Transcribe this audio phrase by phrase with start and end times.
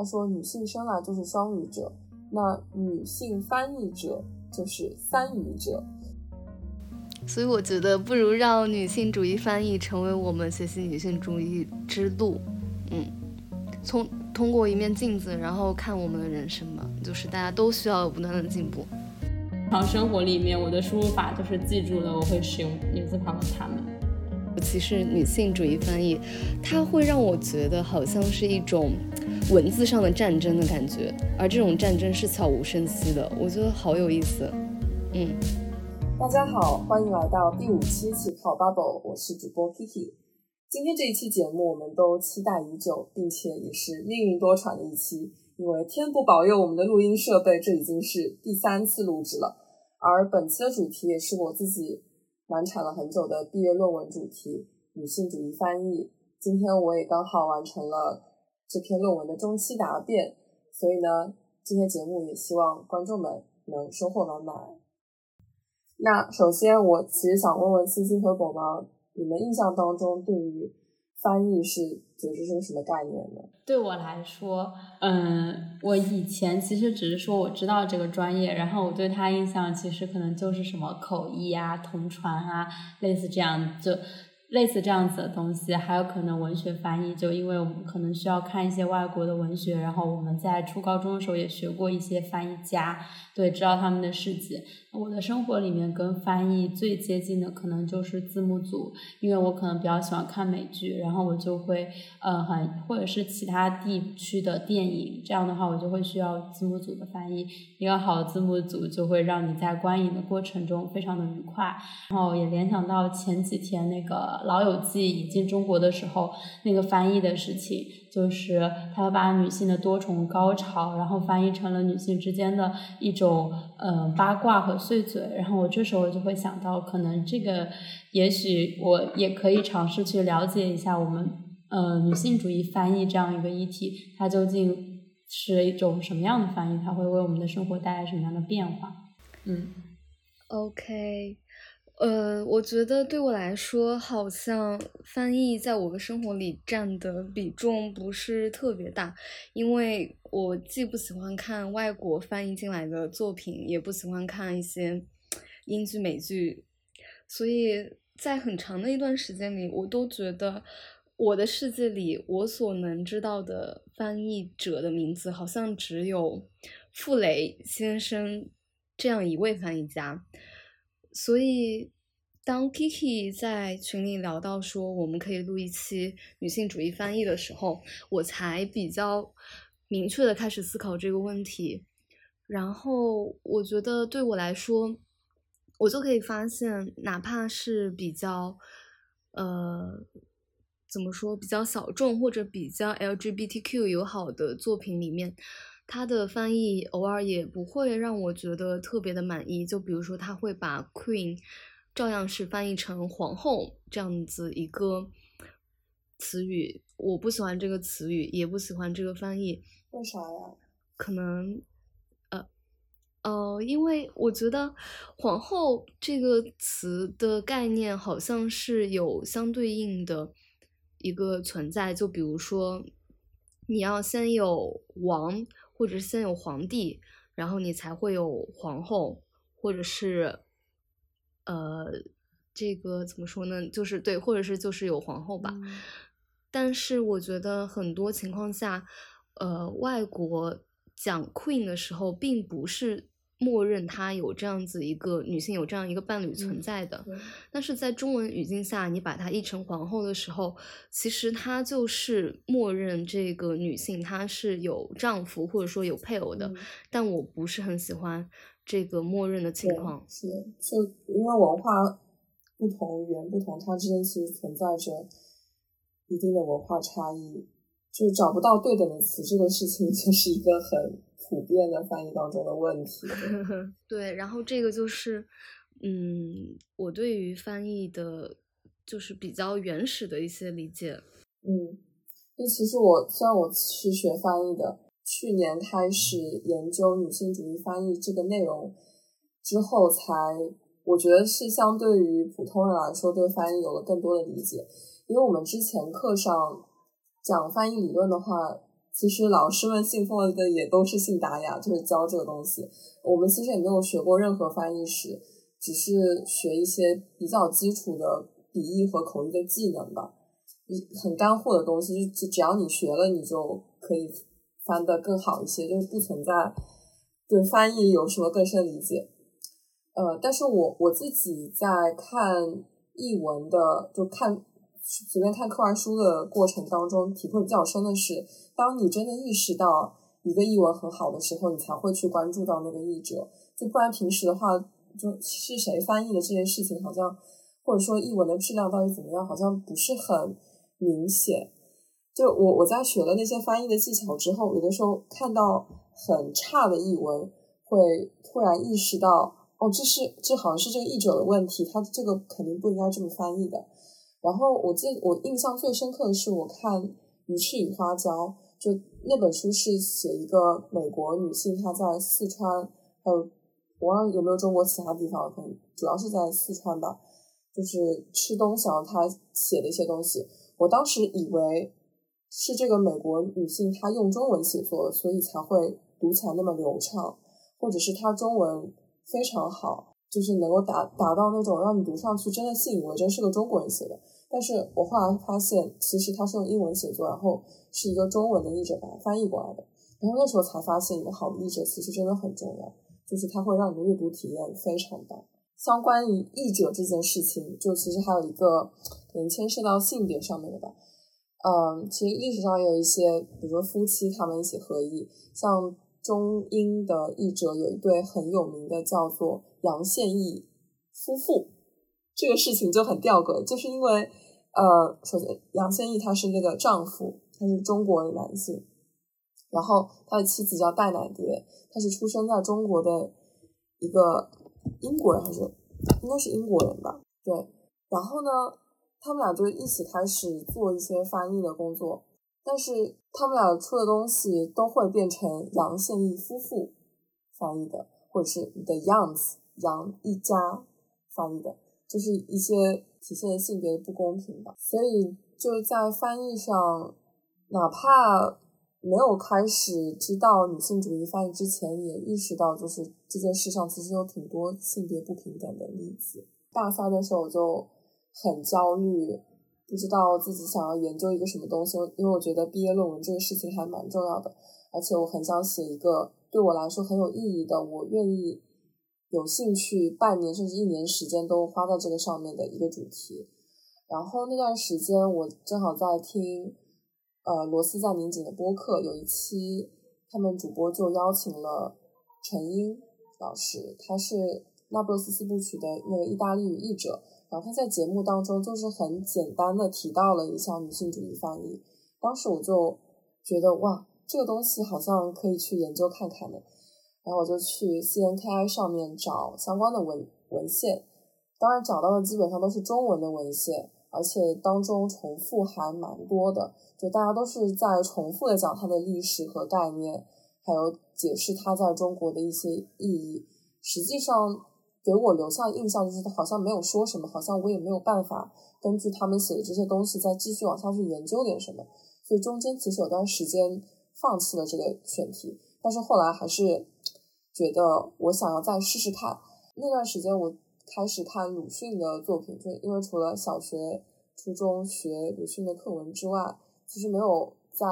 [0.00, 1.92] 他说女性生来就是双语者，
[2.30, 5.84] 那女性翻译者就是三语者。
[7.26, 12.40] 所以我觉得不如让女性主义翻译成为我们学习女性主义之路。
[12.90, 13.04] 嗯，
[13.82, 16.88] 从通过一面镜子，然后看我们的人生吧。
[17.04, 18.86] 就是大家都需要不断的进步。
[19.20, 23.76] 日常生活里面，我的输入法就是记住了，我会使用女字旁的他们。
[24.70, 26.16] 其是女性主义翻译，
[26.62, 28.92] 它会让我觉得好像是一种
[29.50, 34.48] 文字上的战争的感觉，而这种战争是悄无声息的，我觉得好有意思。
[35.12, 35.34] 嗯。
[36.20, 40.12] 大家好，欢迎来到第五期气泡 Bubble，我是主播 Kiki。
[40.70, 49.56] 今天这一期节目我们都期待已久，并且也是命运多舛的一期，因为天不保佑我们的录音设备，这已经是第三次录制了。
[49.98, 52.04] 而本期的主题也是我自己
[52.50, 56.10] 难产了很久的毕业论文主题——女性主义翻译。
[56.40, 58.24] 今天我也刚好完成了
[58.66, 60.36] 这篇论文的中期答辩，
[60.72, 61.32] 所以呢，
[61.62, 64.56] 今天节目也希望观众们能收获满满。
[65.98, 70.74] 那首先，我其实想问问星星和狗毛，你们印象当中对于
[71.22, 71.80] 翻译是
[72.16, 73.40] 觉得是什么概念呢？
[73.66, 82.68] 对我来说，嗯，我以前其实只是说我知道这个专业，然后我对它印象其实可能就是什么口译啊、同传啊，
[83.00, 83.96] 类似这样就。
[84.50, 92.98] 类似这样子的东西，还有可能文学翻译，就因为我们可能需要看一些外国的文学，然后我们在初高中的时候也学过一些翻译家，
[93.32, 94.60] 对，知道他们的事迹。
[94.92, 101.88] 我的生活里面跟翻译最接近的可能就是字幕组，因为我可能比较喜欢看美剧，然后我就会
[102.18, 107.46] 呃很或者是其他地区的电影，这样的话我就会需要字幕组的翻译。
[107.78, 111.76] 一个好的字幕组就会让你在观影的过程中非常的愉快，
[112.08, 114.40] 然后也联想到前几天那个。
[114.44, 116.32] 《老友记》引进中国的时候，
[116.64, 125.22] 那个翻译的事情，就是他把女性的多重高潮，然后翻译成了女性之间的一种呃八卦和碎嘴。
[125.36, 127.68] 然后我这时候就会想到，可能这个
[128.12, 131.30] 也许我也可以尝试去了解一下我们
[131.68, 134.76] 呃女性主义翻译这样一个议题，它究竟
[135.28, 136.80] 是一种什么样的翻译？
[136.84, 138.92] 它会为我们的生活带来什么样的变化？
[139.44, 139.68] 嗯
[140.48, 141.36] ，OK。
[142.00, 149.14] 呃，我觉得对我来说，好像翻译在我的生活里占的比重不是特别大，
[149.52, 155.04] 因为我既不喜欢看外国翻译进来的作品，也不喜欢看一些
[155.66, 156.64] 英剧、美剧，
[157.28, 160.62] 所以在很长的一段时间里，我都觉得
[161.16, 166.48] 我的世界里，我所能知道的翻译者的名字，好像只有
[166.94, 168.48] 傅雷先生
[168.96, 170.24] 这样一位翻译家。
[171.12, 171.90] 所以，
[172.44, 179.32] 当 Kiki 在群里聊到说我们可以录一期女性主义翻译的时候，我才比较
[179.88, 181.84] 明确的开始思考这个问题。
[182.46, 184.96] 然后，我觉得对我来说，
[185.78, 188.58] 我就可以发现，哪怕是比较，
[189.32, 190.04] 呃，
[190.88, 195.34] 怎么说，比较小众或者比较 LGBTQ 友好的作品里面。
[195.92, 201.36] 他的翻译偶尔也不会让我觉得特别的满意，就比如说他会把 queen
[201.92, 205.10] 照样是翻译成皇后这样子一个
[206.16, 209.64] 词语，我不喜欢这个词语，也不喜欢这个翻译。
[209.90, 210.54] 为啥呀？
[210.96, 211.60] 可能，
[212.28, 212.46] 呃，
[213.22, 214.72] 呃，因为我觉得
[215.18, 220.32] 皇后这个词的概念好像是有相对应的
[220.98, 222.86] 一个存在，就比如说
[223.66, 225.44] 你要先有王。
[225.80, 227.00] 或者是先有皇帝，
[227.34, 229.22] 然后你才会有皇后，
[229.56, 230.40] 或者是，
[231.44, 231.86] 呃，
[232.52, 233.66] 这个怎么说呢？
[233.66, 235.56] 就是对，或者是就是有皇后吧。
[236.50, 238.86] 但是我觉得很多情况下，
[239.36, 240.62] 呃，外国
[240.94, 243.08] 讲 queen 的时候，并不是。
[243.40, 247.02] 默认她有这样子一个女性有这样一个伴侣存在的，
[247.50, 250.54] 但是在中文语境下，你把她译成皇后的时候，
[250.90, 256.52] 其实她就是默认这个女性她是有丈夫或者说有配偶的，
[256.90, 258.28] 但我不是很喜欢
[258.64, 260.04] 这个默认的情况。
[260.06, 260.28] 是，
[260.60, 261.98] 就因为文化
[262.58, 265.08] 不同，语言不同，它之间其实存在着
[266.08, 267.46] 一定的文化差异，
[267.90, 271.00] 就是找不到对等的词，这个事情 就是一个很。
[271.30, 273.06] 普遍的翻译当中的问题，
[273.86, 275.24] 对，然后这个就是，
[275.80, 278.36] 嗯，我对于翻译的，
[278.84, 281.00] 就是比较原始的一些理解，
[281.44, 281.78] 嗯，
[282.36, 288.74] 就其实我虽然我是学翻译的，去年开始研究女性主义翻译这个内容
[289.44, 290.02] 之后，才
[290.82, 294.66] 我觉得是相对于普通人来说，对翻译有了更多的理解，
[295.06, 296.34] 因为我们之前课上
[297.22, 298.60] 讲翻译理论的话。
[299.00, 302.68] 其实老师们信奉的也都是信达雅，就是教这个东西。
[303.02, 305.18] 我们其实也没有学过任何翻译史，
[305.58, 310.12] 只是学一些比较基础的笔译和口译的技能吧，
[311.02, 314.12] 很干货的东西，就只要你学了，你就可以
[314.66, 316.52] 翻得更好一些，就是不存在
[317.26, 319.08] 对翻译有什么更深理解。
[319.94, 322.62] 呃，但是我我自己在看
[322.92, 324.44] 译文的，就看。
[324.90, 328.26] 随便看课外书的过程当中，体会比较深的是，
[328.56, 333.30] 当你真的意识到一个译文很好的时候，你才会去关注到那个译者。
[333.56, 334.58] 就不然平时的话，
[334.98, 337.16] 就是谁翻译的这件事情，好像
[337.62, 340.36] 或者说译文的质量到底怎么样，好像不是很
[340.78, 341.52] 明显。
[342.12, 347.30] 就我我在学了那些翻译的技巧之后，有的时候看到很差的译文，
[347.62, 353.64] 会突然意识到，哦，这是这好像是这个译者的问题，他这个肯定不应该这么翻译的。
[354.20, 356.82] 然后我记我印象最深刻的是我看
[357.26, 358.10] 《鱼翅与花椒》，
[358.58, 358.70] 就
[359.04, 362.68] 那本书是写一个美国女性，她在四川，
[363.02, 363.28] 还有
[363.78, 367.00] 我忘了有没有中国其他地方，可能主要是在四川吧，
[367.54, 370.26] 就是吃东西，她写的一些东西，
[370.58, 371.74] 我当时以为
[372.30, 377.16] 是这个美国女性她用中文写作，所以才会读起来那么流畅，
[377.58, 378.74] 或者是她中文
[379.06, 379.89] 非常好。
[380.10, 383.98] 就是能够达达到那种让你读上去真的信以为真是个中国人写的，
[384.28, 387.40] 但是我后来发现其实他是用英文写作，然后
[387.70, 389.64] 是一个中文的译者把它翻译过来的，
[390.00, 392.74] 然后那时候才发现一个好的译者其实真的很重要，
[393.06, 395.24] 就是他会让你的阅读体验非常棒。
[395.56, 398.64] 相关于译者这件事情，就其实还有一个
[399.12, 400.74] 可能牵涉到性别上面的吧，
[401.44, 405.76] 嗯，其实历史上也有一些，比如说夫妻他们一起合译，像。
[406.02, 410.48] 中英的译者有一对很有名的，叫做杨宪益
[410.92, 411.50] 夫妇。
[412.14, 414.10] 这个事情就很吊诡，就是因为
[414.52, 418.66] 呃，首先杨宪益他是那个丈夫，他是中国的男性，
[419.50, 423.12] 然后他的妻子叫戴乃蝶，他是出生在中国的
[423.78, 424.30] 一个
[424.80, 425.40] 英国人，还是
[426.02, 427.00] 应该是英国人吧？
[427.24, 427.34] 对。
[427.88, 428.30] 然后呢，
[429.00, 432.04] 他们俩就一起开始做一些翻译的工作。
[432.42, 432.72] 但是
[433.12, 436.72] 他们俩出的东西都会变成杨宪益夫妇
[437.38, 440.62] 翻译的，或者是 The Youngs 杨一家
[441.14, 441.56] 翻译的，
[441.88, 444.54] 就是一些体现性别的不公平吧。
[444.58, 446.94] 所以就在翻译上，
[447.48, 448.38] 哪怕
[448.80, 456.26] 没有开始知道女性主义翻译之前，也意识到就是这件事上其实有挺多性别不平等的例子。
[456.52, 457.66] 大三的时候我就
[458.12, 459.20] 很焦虑。
[459.68, 464.34] 不知道自己想要研究一个什么东西，因为我觉得毕业论文这个事情还蛮重要的，
[464.72, 468.42] 而且我很想写一个对我来说很有意义的，我愿意
[469.10, 473.28] 有兴趣半年甚至一年时间都花在这个上面的一个主题。
[473.88, 476.54] 然后那段时间我正好在听
[477.24, 479.70] 呃罗斯在拧紧的播客，有一期
[480.10, 481.76] 他们主播就邀请了
[482.24, 482.80] 陈英
[483.18, 487.02] 老师，他是那不勒斯四部曲的那个意大利语译者。
[487.28, 491.62] 然后他在节目当中就是很简单的提到了一下女性主义翻译，
[492.00, 492.76] 当时我就
[493.24, 496.42] 觉得哇，这个东西好像可以去研究看看的，
[497.04, 500.84] 然后我就去 CNKI 上面找相关的文文献，
[501.38, 510.06] 当然找到的基本上都是中文的文献，而且当中重复还蛮多的，就大家都是在重复的讲它的历史和概念，
[510.44, 513.26] 还有解释它在中国的一些意义，
[513.62, 514.46] 实际上。
[514.82, 518.32] 给我留下印象就是他好像没有说什么，好像我也没有办法
[518.62, 521.62] 根据他们写的这些东西再继续往下去研究点什么，
[522.02, 523.62] 所以中间其实有段时间
[524.00, 526.66] 放弃了这个选题，但是后来还是
[527.32, 529.18] 觉得我想要再试试看。
[529.56, 530.34] 那段时间我
[530.66, 533.82] 开始看鲁迅的作品，就因为除了小学、
[534.16, 537.66] 初中学鲁迅的课文之外，其实没有在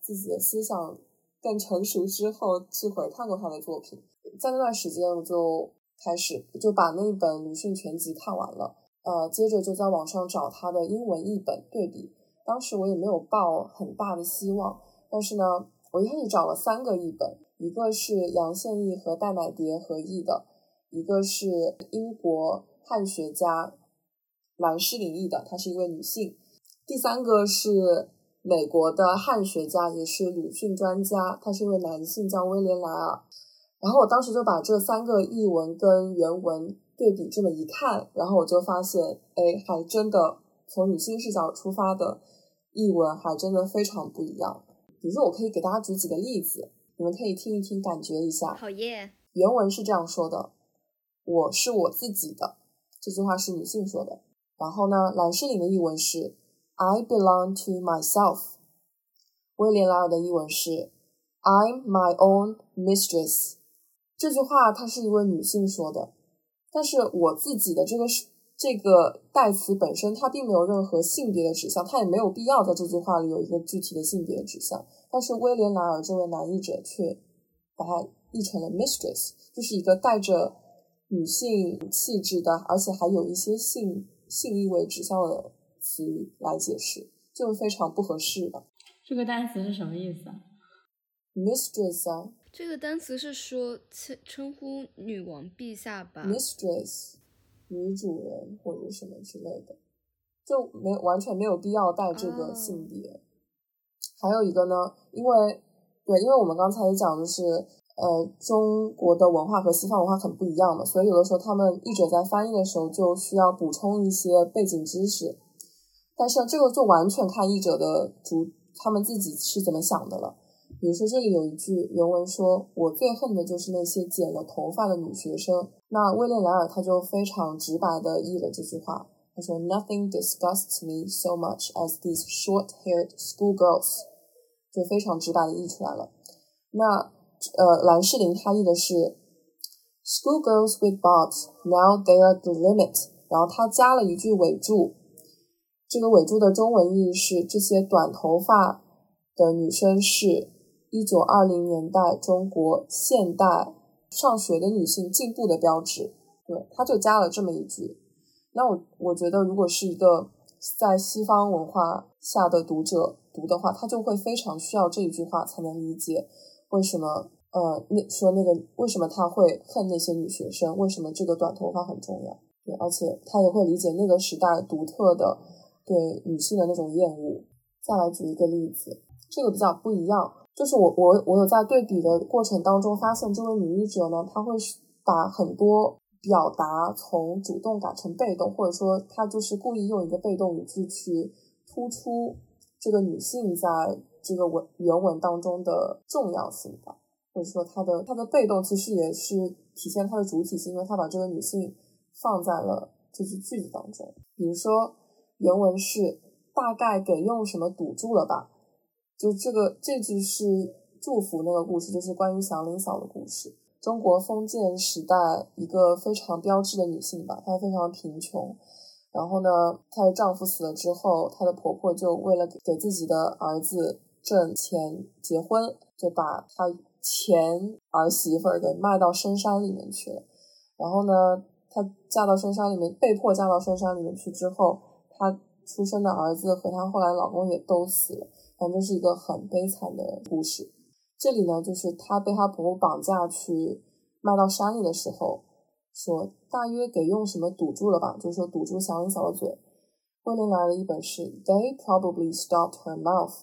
[0.00, 0.98] 自己的思想
[1.42, 4.02] 更成熟之后去回看过他的作品，
[4.38, 5.70] 在那段时间我就。
[5.98, 12.12] 开始就把那本鲁迅全集看完了，呃，接着就在网上找他的英文译本对比。
[12.44, 15.42] 当时我也没有抱很大的希望，但是呢，
[15.92, 20.44] 我一开始找了三个译本，一个是杨宪益和戴乃蝶合译的，
[20.90, 23.74] 一个是英国汉学家
[24.56, 26.36] 兰诗玲译的，她是一位女性，
[26.86, 28.10] 第三个是
[28.42, 33.20] 美国的汉学家，也是鲁迅专家，他是一位男性，叫威廉莱尔。
[33.80, 39.02] 然后我当时就把这三个译文跟原文对比这么一看，然后我就发现，
[39.34, 42.20] 哎，还真的从女性视角出发的
[42.72, 44.62] 译文还真的非常不一样。
[45.00, 48.54] 比如说，我可以给大家举几个例子，你们可以听一听，感觉一下。
[48.54, 49.12] 好耶！
[49.32, 50.52] 原文是这样说的
[51.24, 52.56] ：“我是我自己的。”
[53.00, 54.20] 这句话是女性说的。
[54.58, 56.34] 然后呢，兰诗玲的译文是
[56.76, 58.54] ：“I belong to myself。”
[59.56, 60.90] 威廉·莱尔的译文是
[61.42, 63.56] "I'm my own mistress"。
[64.16, 66.14] 这句话它是一位女性说的，
[66.72, 74.86] 但是我自己的这个是这个代词本身，它并没有任何性别的指向，它也没有必要在这句话里有一个具体的性别的指向。
[75.10, 77.18] 但是威廉·莱尔这位男译者却
[77.76, 80.56] 把它译成了 mistress，就是一个带着
[81.08, 88.64] 女性气质的，而且还有一些性性意味指向的词语来解释，就非常不合适吧。
[89.04, 90.40] 这个单词是什么意思啊
[91.34, 97.16] ？mistress 啊，这个单词是说称称呼女王陛下吧？mistress，
[97.68, 99.76] 女主人或者什么之类的，
[100.44, 103.20] 就没有完全没有必要带这个性别。
[104.20, 105.62] 还有一个呢，因为
[106.04, 107.42] 对，因为我们刚才也讲，的是
[107.96, 115.38] 呃，中国的文化和西方文化很不一样嘛，所以有的时候他们译者在翻译的时候就需要补充一些背景知识。
[116.16, 118.50] 但是这个就完全看译者的主。
[118.78, 120.36] 他们自己是怎么想的了？
[120.80, 134.04] 比如说，这里有一句原文说：“我最恨的就是那些剪了头发的女学生。”那威廉·莱尔他就非常直白的译了这句话，他说：“Nothing disgusts me so much as these short-haired schoolgirls。”
[134.74, 136.10] 就非常直白的译出来了。
[136.72, 137.10] 那
[137.56, 139.16] 呃，兰士林他译的是
[140.04, 144.92] “schoolgirls with bobs now they are the limit”，然后他加了一句尾注。
[145.88, 148.82] 这个尾注的中文意义是：这些短头发
[149.34, 150.50] 的女生是
[150.90, 153.74] 一九二零年代中国现代
[154.10, 156.12] 上学的女性进步的标志。
[156.46, 157.98] 对，他就加了这么一句。
[158.52, 160.30] 那我我觉得，如果是一个
[160.78, 166.26] 在西方文化下的读者读的话，他就会非常需要这一句话才能理解
[166.70, 172.38] 为什么呃那说那个为什么他会恨那些女学生，为什么这个短头发很重要。
[172.64, 175.38] 对，而且他也会理解那个时代独特的。
[175.88, 177.44] 对女性的那种厌恶。
[177.80, 184.54] 再来举一个例子，这个比较不一样，就是我我我有在对比的过程当中发现，这位女译者呢，她会
[185.04, 191.30] 把很多表达从主动改成被动，或者说她就是故意用一个被动语句去
[191.68, 192.34] 突出
[192.80, 193.68] 这个女性在
[194.22, 196.96] 这个文原文当中的重要性吧，
[197.34, 199.36] 或者说她的她的被动其实也是
[199.74, 201.76] 体现她的主体性，因为她把这个女性
[202.22, 204.96] 放在了这句句子当中，比如说。
[205.38, 206.18] 原文是
[206.54, 208.48] 大概给用什么堵住了吧？
[209.18, 213.54] 就这个这句是祝福那个故事，就是关于祥林嫂的故事。
[213.80, 215.14] 中国封建时代
[215.54, 218.56] 一个非常标志的女性吧，她非常贫穷。
[219.12, 230.22] 然后呢，她的丈夫死了之后，她的婆婆就为了给自己的儿子挣钱结婚，就把她前儿媳妇儿给卖到深山里面去了。
[230.76, 234.80] 然后呢，她嫁到深山里面，被迫嫁到深山里面去之后。
[235.18, 238.26] 她出生的儿子和她后来老公也都死了，
[238.58, 240.72] 反正是一个很悲惨的故事。
[241.18, 243.82] 这里呢，就是她被她婆婆绑架去
[244.20, 245.44] 卖到山里的时候，
[245.92, 249.58] 说大约给用什么堵住了吧，就是说堵住祥林嫂的嘴。
[250.24, 253.42] 威廉来了一本是 They probably stopped her mouth。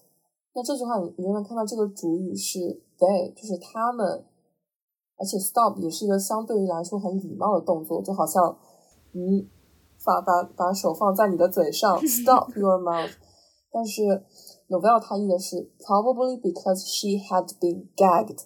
[0.54, 2.60] 那这句话你你就能看到这个主语是
[3.00, 4.26] they，就是他们，
[5.18, 8.58] 而且 stop 也是一个相对于来说很礼貌的动作，就好像
[9.12, 9.50] 你。
[10.06, 13.14] 把把把手放在你的嘴上， Stop your mouth。
[13.72, 14.22] 但是
[14.74, 18.46] Novel 他译的是 Probably because she had been gagged。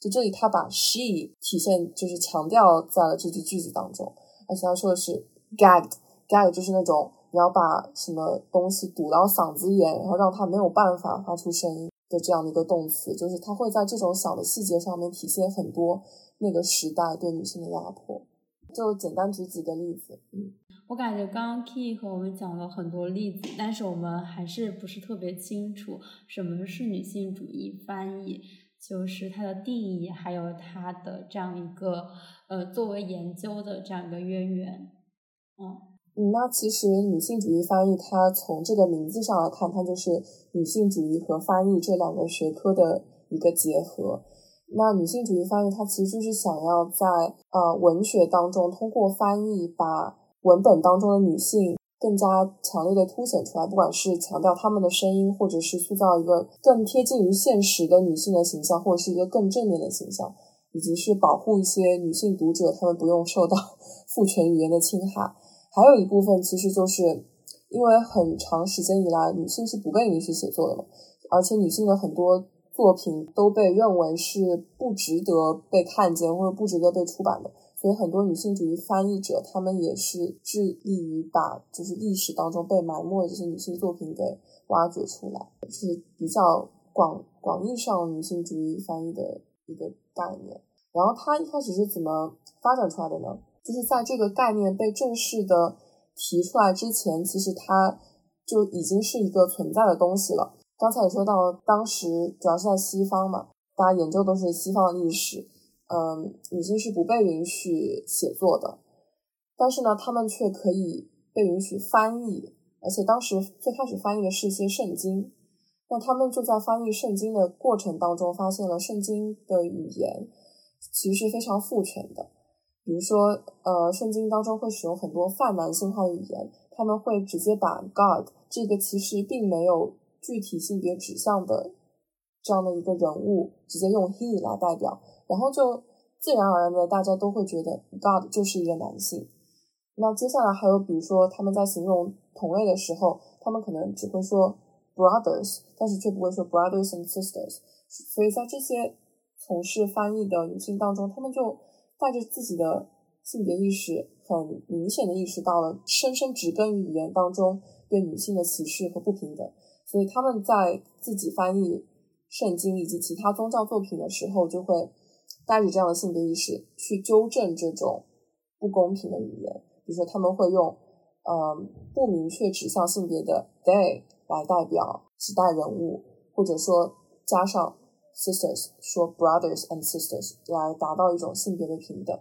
[0.00, 4.12] 就这里他把 she 体现就是强调在了这句句子当中，
[4.48, 16.02] 而且他说的是 gagged，gagged 就是那种你要把什么东西堵到嗓子眼，然后让它没有办法发出声音的这样的一个动词，就是它会在这种小的细节上面体现很多
[16.38, 18.22] 那个时代对女性的压迫。
[18.70, 20.54] 就简单举几个例子，嗯。
[20.88, 28.40] 我感觉刚刚 Key 和我们讲了很多例子，但是我们还是不是特别清楚什么是女性主义翻译，
[28.80, 32.08] 就是它的定义，还有它的这样一个
[32.48, 34.90] 呃作为研究的这样一个渊源。
[35.58, 35.78] 嗯
[36.16, 40.10] 嗯，那其实女性主义翻译，它从这个名字上来看，它就是
[40.54, 44.24] 女性主义和翻译这两个学科的一个结合。
[44.72, 47.06] 那女性主义翻译，它其实就是想要在
[47.50, 52.26] 呃文学当中通过翻译把文本当中的女性更加
[52.62, 60.32] 强烈的凸显出来，不管是强调她们的声音，或者是塑造一个更贴近于现实的女性的形象，或者是一个更正面的形象，
[60.72, 63.56] 以及是保护一些女性读者，她们不用受到
[64.08, 65.34] 父权语言的侵害。
[65.72, 67.02] 还有一部分其实就是
[67.68, 70.84] 因为很长时间以来，女性是不被允许写作的嘛，
[71.30, 77.50] 而且女性的很多作品都被认为是不值得被看见或者不值得被出版的。
[77.76, 86.68] 所以很多女性主义翻译者，他们也是致力于把就是历史当中被埋没的这些女性作品给挖掘出来，是比较。
[86.92, 90.60] 广广义上女性主义翻译的一个概念。
[90.92, 93.38] 然后它一开始是怎么发展出来的呢？
[93.62, 95.76] 就是在这个概念被正式的
[96.16, 97.96] 提出来之前，其实它
[98.44, 100.52] 就已经是一个存在的东西了。
[100.80, 102.08] 刚才也说到，当时
[102.40, 105.46] 主要是在西方嘛，大家研究都是西方的历史，
[105.88, 108.78] 嗯，女性是不被允许写作的，
[109.58, 115.30] 但是呢，她们却可以被允许翻译，而且当时最开始翻译的是一些圣经。
[115.90, 120.28] 那他们就在翻译圣经的过程当中，发现了圣经的语言
[120.92, 122.30] 其实是非常父权的。
[122.84, 131.72] 比如说，呃，圣经当中会使用很多泛男性化的语言，他们会直接把 God 这个其实并没有具体性别指向的
[132.42, 135.82] 这样的一个人物，直接用 He 来代表，然后就
[136.18, 139.28] 自然而然的大家都会觉得 God 就是一个男性。
[139.96, 144.58] 那接下来还有，比如说他们在形容同类的时候，他们可能只会说。
[144.96, 148.98] brothers，但是却不会说 brothers and sisters，所以在这些
[149.38, 151.56] 从事翻译的女性当中，她们就
[151.98, 152.86] 带着自己的
[153.22, 159.50] 性别意识，很明显的意识到了深深植根于语言当中对女性的歧视和不平等，
[159.90, 161.84] 所以他们在自己翻译
[162.28, 164.92] 圣经以及其他宗教作品的时候，就会
[165.46, 168.04] 带着这样的性别意识去纠正这种
[168.58, 170.76] 不公平的语言，比如说他们会用
[171.24, 171.56] 呃
[171.94, 174.02] 不明确指向性别的 they。
[174.30, 176.94] 来代表指代人物，或者说
[177.26, 177.76] 加上
[178.14, 182.16] sisters，说 brothers and sisters，来达到一种性别的平等。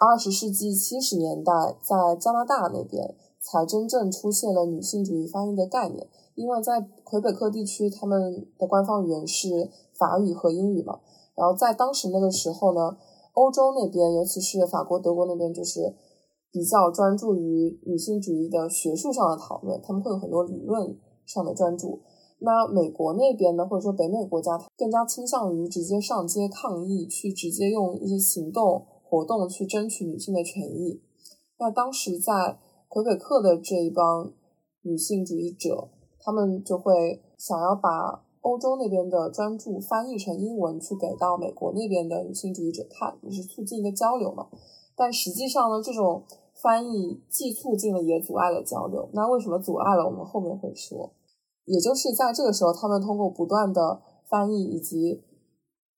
[0.00, 11.00] 二十世纪七十年代，在加拿大那边才真正出现了女性主义翻译的概念，因为在魁北克地区，他们的官方语言是法语和英语嘛。
[11.34, 12.96] 然后在当时那个时候呢，
[13.34, 15.94] 欧洲那边，尤其是法国、德国那边，就是。
[16.54, 22.02] 比较专注于女性主义的学术上的讨论，他们会有很多理论上的专注。
[22.40, 31.00] 那美国那边呢，或者说北美国家，更加倾向于直接上街抗议，去直接用一些行动活动去争取女性的权益。
[31.58, 32.58] 那当时在
[32.92, 34.30] 魁北克的这一帮
[34.82, 35.88] 女性主义者，
[36.20, 44.46] 他们就会想要把欧洲那边的专注翻译成英文，去给到美国那边的女性主义者看，也是促进一个交流嘛。
[44.94, 46.24] 但实际上呢，这种
[46.62, 49.08] 翻译既促进了也阻碍了交流。
[49.14, 50.04] 那为什么阻碍了？
[50.04, 51.14] 我们后面会说。
[51.64, 55.24] 也就是在这个时候，他们通过不断的翻译以及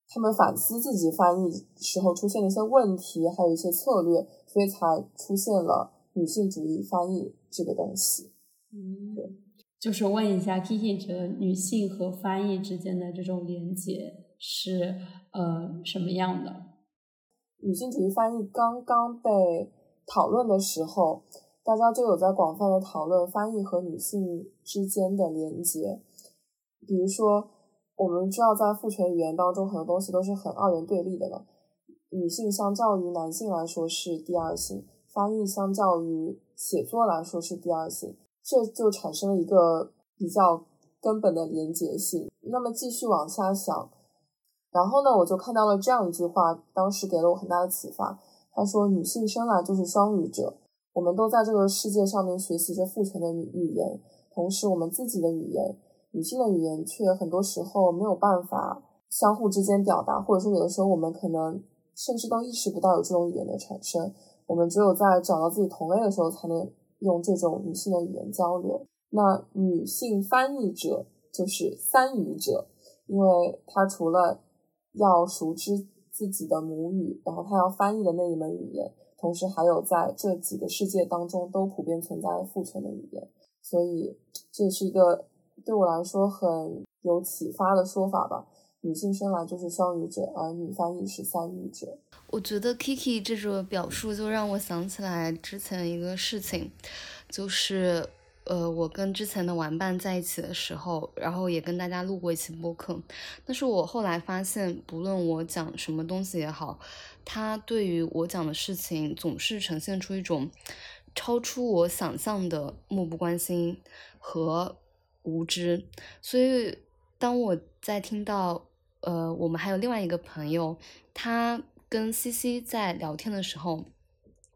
[0.07, 8.33] 他们反思自己翻译时候出现的一些问题，还有一些策略，所以才出现了女性主义翻译这个东西。
[8.73, 9.31] 嗯，对。
[9.79, 14.99] 就是问一下，Kiki 觉得女性和翻译之间的这种连接是
[15.31, 16.51] 呃什么样的？
[17.59, 19.71] 女性主义翻译刚刚被。
[20.07, 21.23] 讨论的时候，
[21.63, 25.99] 大家就有在广泛的讨论翻译和女性之间的连接。
[26.85, 27.49] 比如说，
[27.95, 31.47] 我们知道在父权语言当中，很多东西都是很二元对立的嘛。
[32.11, 40.65] 女性相较于男性来说是第二性，翻译相较于写作来说是第二性，这就产生了一个比较
[41.01, 42.29] 根本的连结性。
[42.41, 43.89] 那么继续往下想，
[44.71, 48.19] 然后呢，我就看到了这样一句话，当时给了我很大的启发。
[48.51, 50.57] 他说：“女性生来就是双语者，
[50.91, 54.01] 我们都在这个世界上面学习着父权的语语言，
[54.33, 55.77] 同时我们自己的语言，
[56.11, 61.63] 女性的语言却很多时候没有办法相互之间表达，或者说有的时候我们可能
[61.95, 64.13] 甚至都意识不到有这种语言的产生。
[64.45, 68.85] 我们只有在找到自己同类的时候，才能用这种女性的语言交流。
[69.09, 72.67] 那女性翻译者就是三语者，
[73.07, 74.41] 因为她除了
[74.93, 83.29] 要熟知。”自己的母语，然后她要翻译的那一门语言，同时还有在这几个世界当中都普遍存在的父权的语言，
[83.61, 84.17] 所以
[84.49, 85.25] 这是一个
[85.65, 88.47] 对我来说很有启发的说法吧。
[88.85, 91.97] 女性生来就是双语者，而女翻译是三语者。
[92.27, 96.71] 我觉得 Kiki 这种表述就让我想起来之前一个事情，
[97.27, 98.07] 就是。
[98.47, 102.95] 呃，我跟之前的玩伴在一起的时候，然后也跟大家录过一期播客。
[103.43, 106.79] 但是我后来发现，不论我讲什么东西也好，
[107.25, 110.47] 他对于我讲的事情总是呈现出一种
[111.15, 113.81] 超出我想象的漠不关心
[114.19, 114.77] 和
[115.23, 115.83] 无知。
[116.21, 116.77] 所以，
[117.17, 118.63] 当我在听到
[119.05, 120.77] 呃，我们还有另外一个朋友，
[121.13, 123.85] 她跟西西在聊天的时候。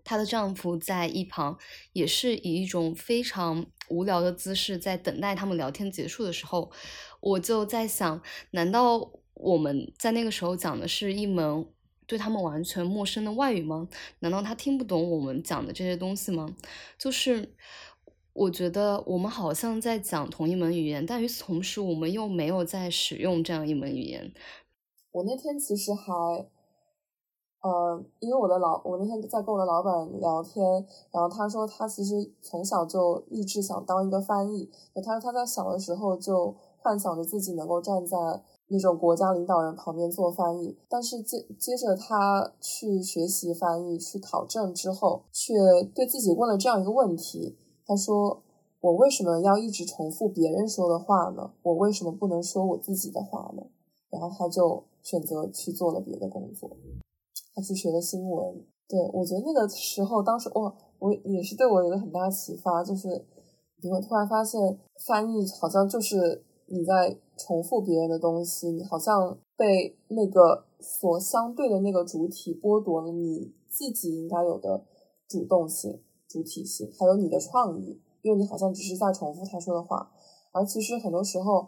[0.04, 1.60] 她的丈夫在一旁，
[1.94, 6.72] 也是以一种非常无聊的姿势在等待他们聊天结束的时候，
[7.20, 11.64] 我就在想，难道我们在那个时候讲的是一门
[12.08, 13.88] 对他们完全陌生的外语吗？
[14.22, 16.56] 难道他听不懂我们讲的这些东西吗？
[16.98, 17.54] 就是
[18.34, 24.32] 我觉得我们好像在讲同一门语言，但与此同时，我们又没有在使用这样一门语言。
[25.12, 26.14] 我那天其实还，
[27.62, 30.64] 呃，因为我的老，我那天在跟我的老板聊天，
[31.12, 34.70] 然后他说他其实从小就立志想当一个翻译，
[35.04, 38.16] 他说他在小的时候就幻想着自己能够站在
[38.68, 45.54] 那种国家领导人旁边做翻译，但是接接着他去学习翻译，去考证之后，却
[45.94, 47.58] 对自己问了这样一个问题。
[47.90, 48.44] 他说
[48.82, 51.52] ：“我为什么要一直重复别人说的话呢？
[51.64, 53.64] 我为什么不能说我自己的话呢？”
[54.12, 56.70] 然后他就选择去做了别的工作，
[57.56, 58.64] 他去学了新闻。
[58.88, 63.26] 对我觉得那个时候，当时哇，我也是对我有个很大启发，就是
[63.82, 74.86] 你会突然发现，翻译好像就是你在重复别人的东西，你好像被那个所相对的那个主体剥夺了你自己应该有的
[75.28, 76.00] 主动性。
[76.30, 80.12] 主体性，还有你的创意，因为你好像只是在重复他说的话，
[80.52, 81.68] 而其实很多时候，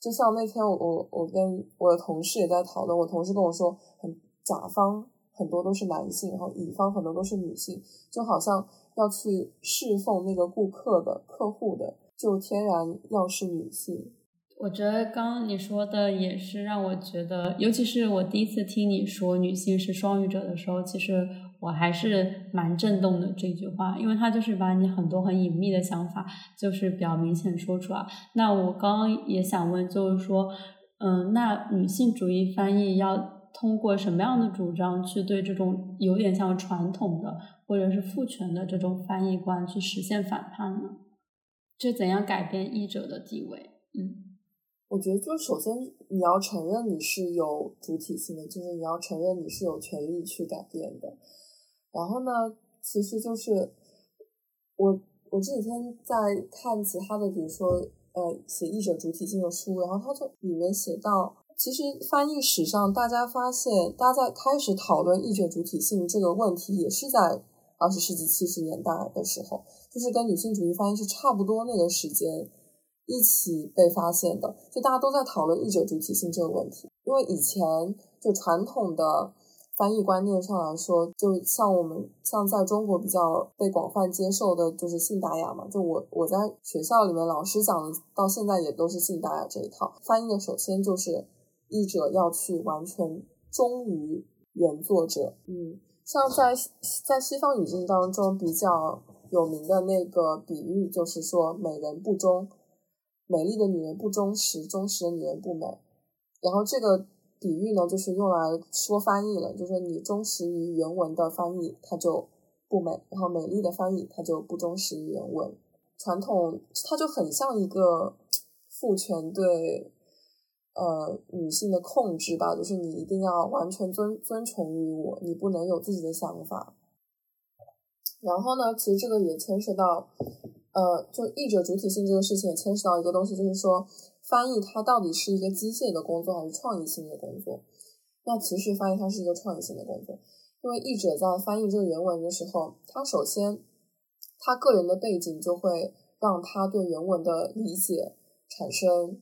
[0.00, 14.10] 就像那天我我我跟我的同事也在讨论，我同事跟我说，很甲方很多都是男性，然后乙方很多都是女性，就好像要去侍奉那个顾客的客户的，就天然要是女性。
[14.58, 21.28] 我觉得刚刚你说的也是让我觉得，尤其是我第一次听你说女性是双语者的时候，其实。
[21.60, 26.26] 我还是蛮震动的这句话，因为它就是把你很多很隐秘的想法，
[26.58, 28.04] 就是比较明显说出来。
[28.34, 30.50] 那我刚刚也想问，就是说，
[30.98, 33.16] 嗯，那女性主义翻译要
[33.52, 40.96] 通过什么样的主张去对这种有点像传统的或者是父权的这种翻译观去实现反叛呢？
[41.78, 43.58] 就怎样改变译者的地位？
[43.98, 44.38] 嗯，
[44.88, 45.72] 我觉得就首先
[46.08, 51.18] 你要承认你是有主体性的，就是你要承认你是有权利去改变的。
[51.92, 52.30] 然后呢，
[52.80, 53.72] 其实就是
[54.76, 55.00] 我
[55.30, 56.16] 我这几天在
[56.50, 57.68] 看其他的，比如说
[58.12, 67.42] 呃写译者主体性的书，然后他就里面写到，其实翻译史上大家发现，大家在开始讨论译者主体性这个问题，也是在
[67.78, 72.48] 二十世纪七十年代的时候，就是跟女性主义翻译是差不多那个时间
[73.06, 77.60] 一起被发现的，就大家都在讨论译者主体性这个问题，因为以前
[78.20, 79.32] 就传统的。
[79.80, 85.66] 翻译观念上来说，就像我们像在中国比较被广泛接受的，就是信达雅嘛。
[85.68, 90.38] 就我我在学校里面老师讲的，到现在也都是信达雅这一套翻译的。
[90.38, 91.26] 首先就是
[91.68, 95.34] 译者要去完全忠于原作者。
[95.46, 96.54] 嗯，像在
[97.06, 102.46] 在西方语境当中比较有名的那个比喻，就是说美人不忠，
[103.26, 105.66] 美丽的女人不忠实，忠实的女人不美。
[106.42, 107.06] 然后这个。
[107.40, 112.28] 比喻呢，就是用来说翻译了，就是你忠实于原文的翻译，它就
[112.68, 115.56] 不美；然后美丽的翻译，它就不忠实于原文。
[115.96, 118.14] 传统它就很像一个
[118.68, 119.90] 父权对
[120.74, 126.74] 呃女性的控制吧，就是你一定要完全遵遵从于我，你不能有自己的想法。
[128.20, 130.10] 然后呢，其实这个也牵涉到
[130.72, 133.86] 呃，就译者主体性这个事情，也牵涉到一个东西，就是说。
[134.30, 137.64] 翻译它到底是一个机械的工作还是创意性的工作？
[138.24, 140.16] 那其实翻译它是一个创意性的工作，
[140.62, 143.58] 因为译者在翻译这个原文的时候，他首先
[144.38, 148.14] 他个人的背景就会让他对原文的理解
[148.48, 149.20] 产生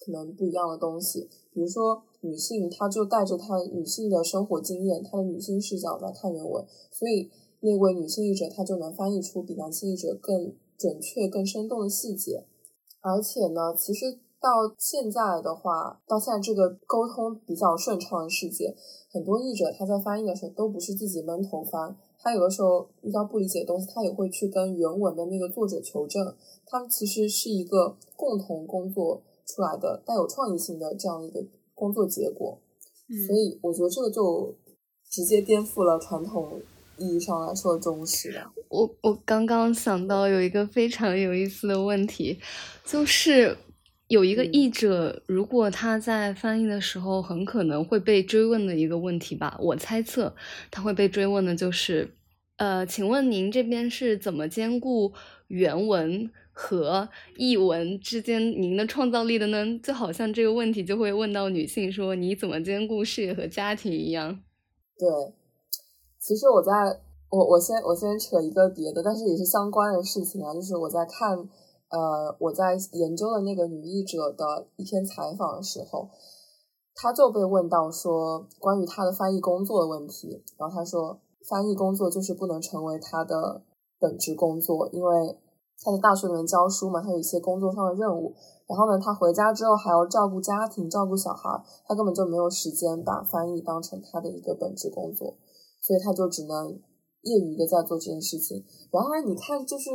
[0.00, 1.28] 可能不一样的东西。
[1.52, 12.46] 比如说女性，她就带着她女性的生活经验，她的女性视角来看原文，所以那位女性译者她就能翻译出比男性译者更准确、更生动的细节。
[13.00, 18.74] 而且呢，其实到现在的话，到现在这个沟通比较顺畅的世界，
[19.12, 26.34] 很多译者他在翻译的时候都不是自己闷头翻，他有的时候遇到不理解的东西，他也会去跟原文的那个作者求证。
[26.66, 31.40] 他们其实是一个共同工作出来的带有创意性的这样一个
[31.74, 32.58] 工作结果。
[33.28, 34.52] 所以我觉得这个就
[35.08, 36.60] 直接颠覆了传统。
[36.98, 38.38] 意义上来说的，忠实的。
[38.68, 42.38] 我我刚刚想到有一个非常有意思的问题，
[42.84, 43.56] 就是
[44.12, 49.56] 有一个译者，如果他在翻译的时候，很可能会被追问的一个问题吧。
[49.58, 50.34] 我猜测
[50.70, 52.14] 他会被追问的就是，
[52.58, 55.14] 呃，请问您这边是怎么兼顾
[55.48, 59.78] 原文和译文之间您的创造力的呢？
[59.82, 64.38] 就好像这个问题就会问到女性说，你怎么兼顾事业和家庭一样。
[64.98, 65.08] 对。
[66.18, 66.70] 其实我在
[67.30, 71.48] 我我先我先扯一个别的，但是也是相关的事情啊，就是我在看
[71.92, 76.08] 呃我在研究的那个女译者的一篇采访的时候，
[76.96, 83.62] 她就被问到说关于她的翻译工作的问题，然后她说翻译工作就是不能成为她的
[84.00, 85.38] 本职工作，因为
[85.84, 88.32] 他在大学里面教书嘛，他有一些工作上的任务。
[88.68, 95.34] 然后呢，他回家之后还要照顾家庭、照顾小孩，他根本就没有时间把翻译当成他的一个本职工作，
[95.80, 96.70] 所以他就只能
[97.22, 98.64] 业余的在做这件事情。
[98.92, 99.90] 然而，你看，就是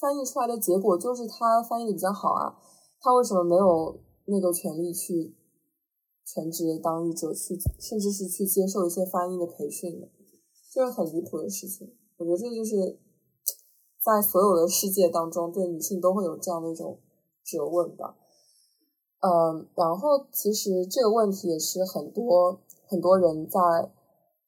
[0.00, 2.56] 翻译出来的结果就是他翻译的比较好啊，
[3.00, 5.36] 他为什么没有那个权利去
[6.24, 10.06] 全职当译者，去甚至是去接受一些翻译的培训呢？
[10.72, 11.96] 这是很离谱的事情。
[12.16, 12.98] 我觉得这就是
[14.02, 17.00] 在所有的世界当中，对女性都会有这样的一种。
[17.50, 18.14] 责问吧，
[19.20, 23.90] 嗯，然后其实这个问题也是很多很多人在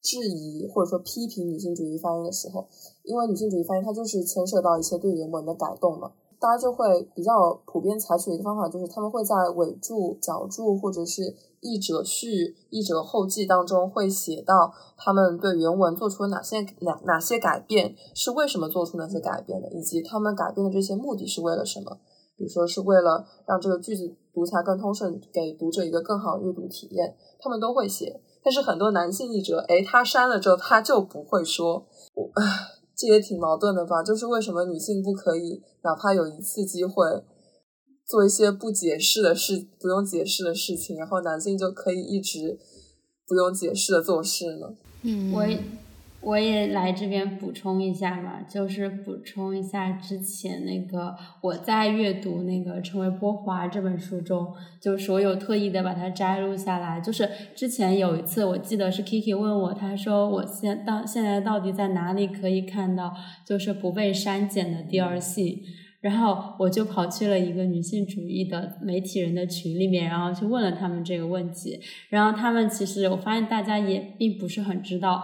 [0.03, 2.67] 质疑或者说批评女性主义翻译的时候，
[3.03, 7.31] 因为女性主义翻译它就是牵涉到一些对原文的改动嘛，大家就会比较
[7.65, 21.99] 普遍采取一个方法就是他们会在尾注、脚注或者是译者序、译者后记当中会写到他们对原文做出了哪些哪哪些改变，是为什么做出那些改变的，以及他们改变的这些目的是为了什么。
[22.37, 28.19] 比如说是为了让这个句子读起来更通顺，给读者一个更好的阅读体验，他们都会写。
[28.43, 31.85] 但是很多男性译者，哎，他删了之后他就不会说，
[32.15, 32.27] 我，
[33.01, 34.03] 这也挺矛盾的吧？
[34.03, 37.23] 就是为什么女性不可以，哪怕有一次机会，
[38.05, 42.59] 做一些不解释的事，不用解释的事情，然后男性就可以一直
[43.25, 44.75] 不用解释的做事呢？
[45.01, 45.43] 嗯，我。
[46.21, 57.01] 我也来这边补充一下吧，就是补充一下之前那个我在阅读那个《成为波华》这本书中，就是我有特意的把它摘录下来。
[57.01, 63.11] 就是之前有一次，我记得是 Kiki 问我，他说我现到现在到底在哪里可以看到
[63.43, 65.59] 就是不被删减的第二性，
[66.01, 71.79] 然后我就跑去了一个女性主义的媒体人的群里面，然后去问了他们这个问题，
[72.09, 75.23] 然后他们其实我发现大家也并不是很知道。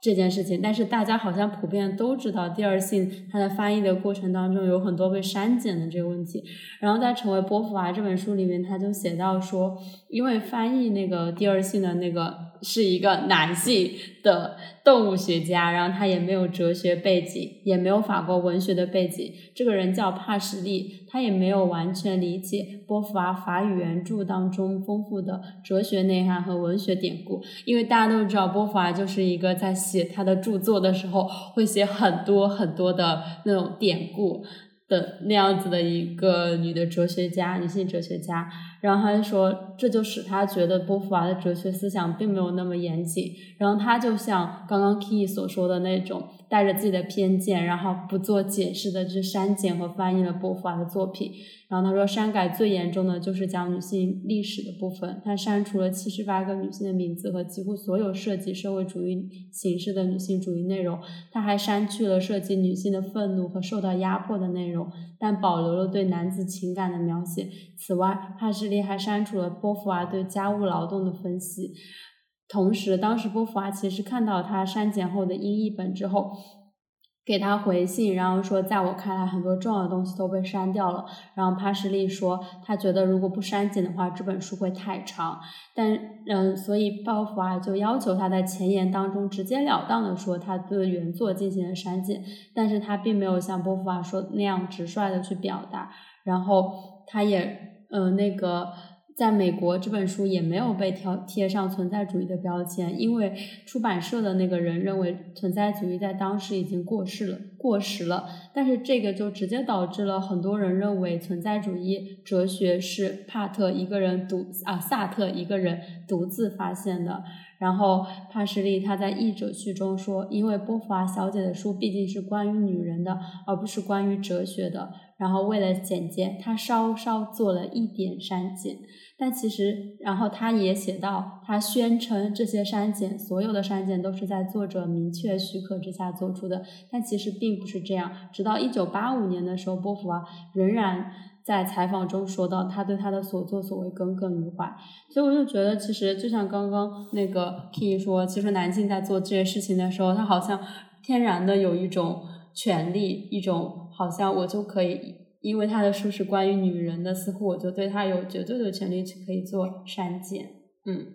[0.00, 6.44] 这件事情，但是大家好像普遍都知道，第二性它在翻译的过程当中有很多被删减的这个问题。
[6.80, 9.76] 然后在《成为波伏娃》这本书里面，他就写到说，
[10.08, 12.32] 因为翻译那个第二性的那个
[12.66, 19.32] 是一个男性的动物学家，然后他也没有哲学背景，也没有法国文学的背景。
[19.54, 21.04] 这个人叫帕什利。
[21.08, 34.44] 他也没有完全理解波伏娃法语原著当中丰富的哲学内涵和文学典故，因为大家都知道波伏娃就是一个在写他的著作的时候会写很多很多的那种典故
[34.88, 38.50] 的那样子的一个女的哲学家，女性哲学家。
[38.86, 43.32] 然后他就说，这就使他觉得波伏娃的哲学思想并没有那么严谨。
[43.58, 46.22] 然后他就像刚刚 Key 所说的那种。
[46.48, 51.32] 带着自己的偏见，然后不做解释的去删减和翻译了波伏娃的作品。
[51.68, 55.20] 然后他说，删改最严重的就是讲女性历史的部分。
[55.24, 61.00] 他删除了七十八个女性的名字和几乎所有涉及社会主义形式的女性主义内容。
[61.32, 67.48] 他还删去了涉及女性的愤怒和受到压迫的内容，但保留了对男子情感的描写。
[67.76, 71.72] 此外，他是还删除了波伏娃对家务劳动的分析。
[72.48, 76.30] 同时，当时波伏娃其实看到他删减后的英译本之后，
[77.24, 81.04] 给他回信，然后说，在我看来，很多重要的东西都被删掉了。
[81.34, 85.40] 然后帕什利说，他觉得如果不删减的话，这本书会太长。
[85.74, 92.22] 但嗯，所以波伏娃就要求他在前言当中直截了当的说，他对原作进行了删减。
[92.54, 95.90] 但是他并没有像波伏娃说那样直率的去表达。
[96.22, 98.72] 然后他也呃那个。
[99.16, 103.32] 在美国，这本书也没有被贴贴上存在主义的标签，因为
[103.64, 108.28] 出版社的那个人认为存在主义在当时已经过世了、过时了。
[108.52, 117.24] 但是这个就直接导致了很多人认为存在主义哲学是帕特一个人独啊萨特一个人独自发现的。
[117.58, 124.92] 然后帕什利他在译者序中说，因为波伏娃小姐的书毕竟是关于女人的，而不是关于哲学的。
[125.18, 128.76] 然后为了简洁，他稍稍做了一点删减。
[129.18, 136.62] 但其实，然后他也写到，他宣称这些删减，所有的删减都是在作者明确许可之下做出的。
[136.92, 138.12] 但其实并不是这样。
[138.30, 141.10] 直到一九八五年的时候，波伏娃仍然
[141.42, 144.70] 在采访中说到，他对他的所作所为耿耿于怀。
[145.10, 150.60] 所以我就觉得，其实就像刚刚那个 K 说，其实男性在做这些事情的时候，他好像
[151.02, 155.26] 天然的有一种权利，一种好像我就可以。
[155.42, 160.44] 因为他的书是关于女人的，似乎我就对他有绝对的权利去可以做删减。
[160.84, 161.06] 嗯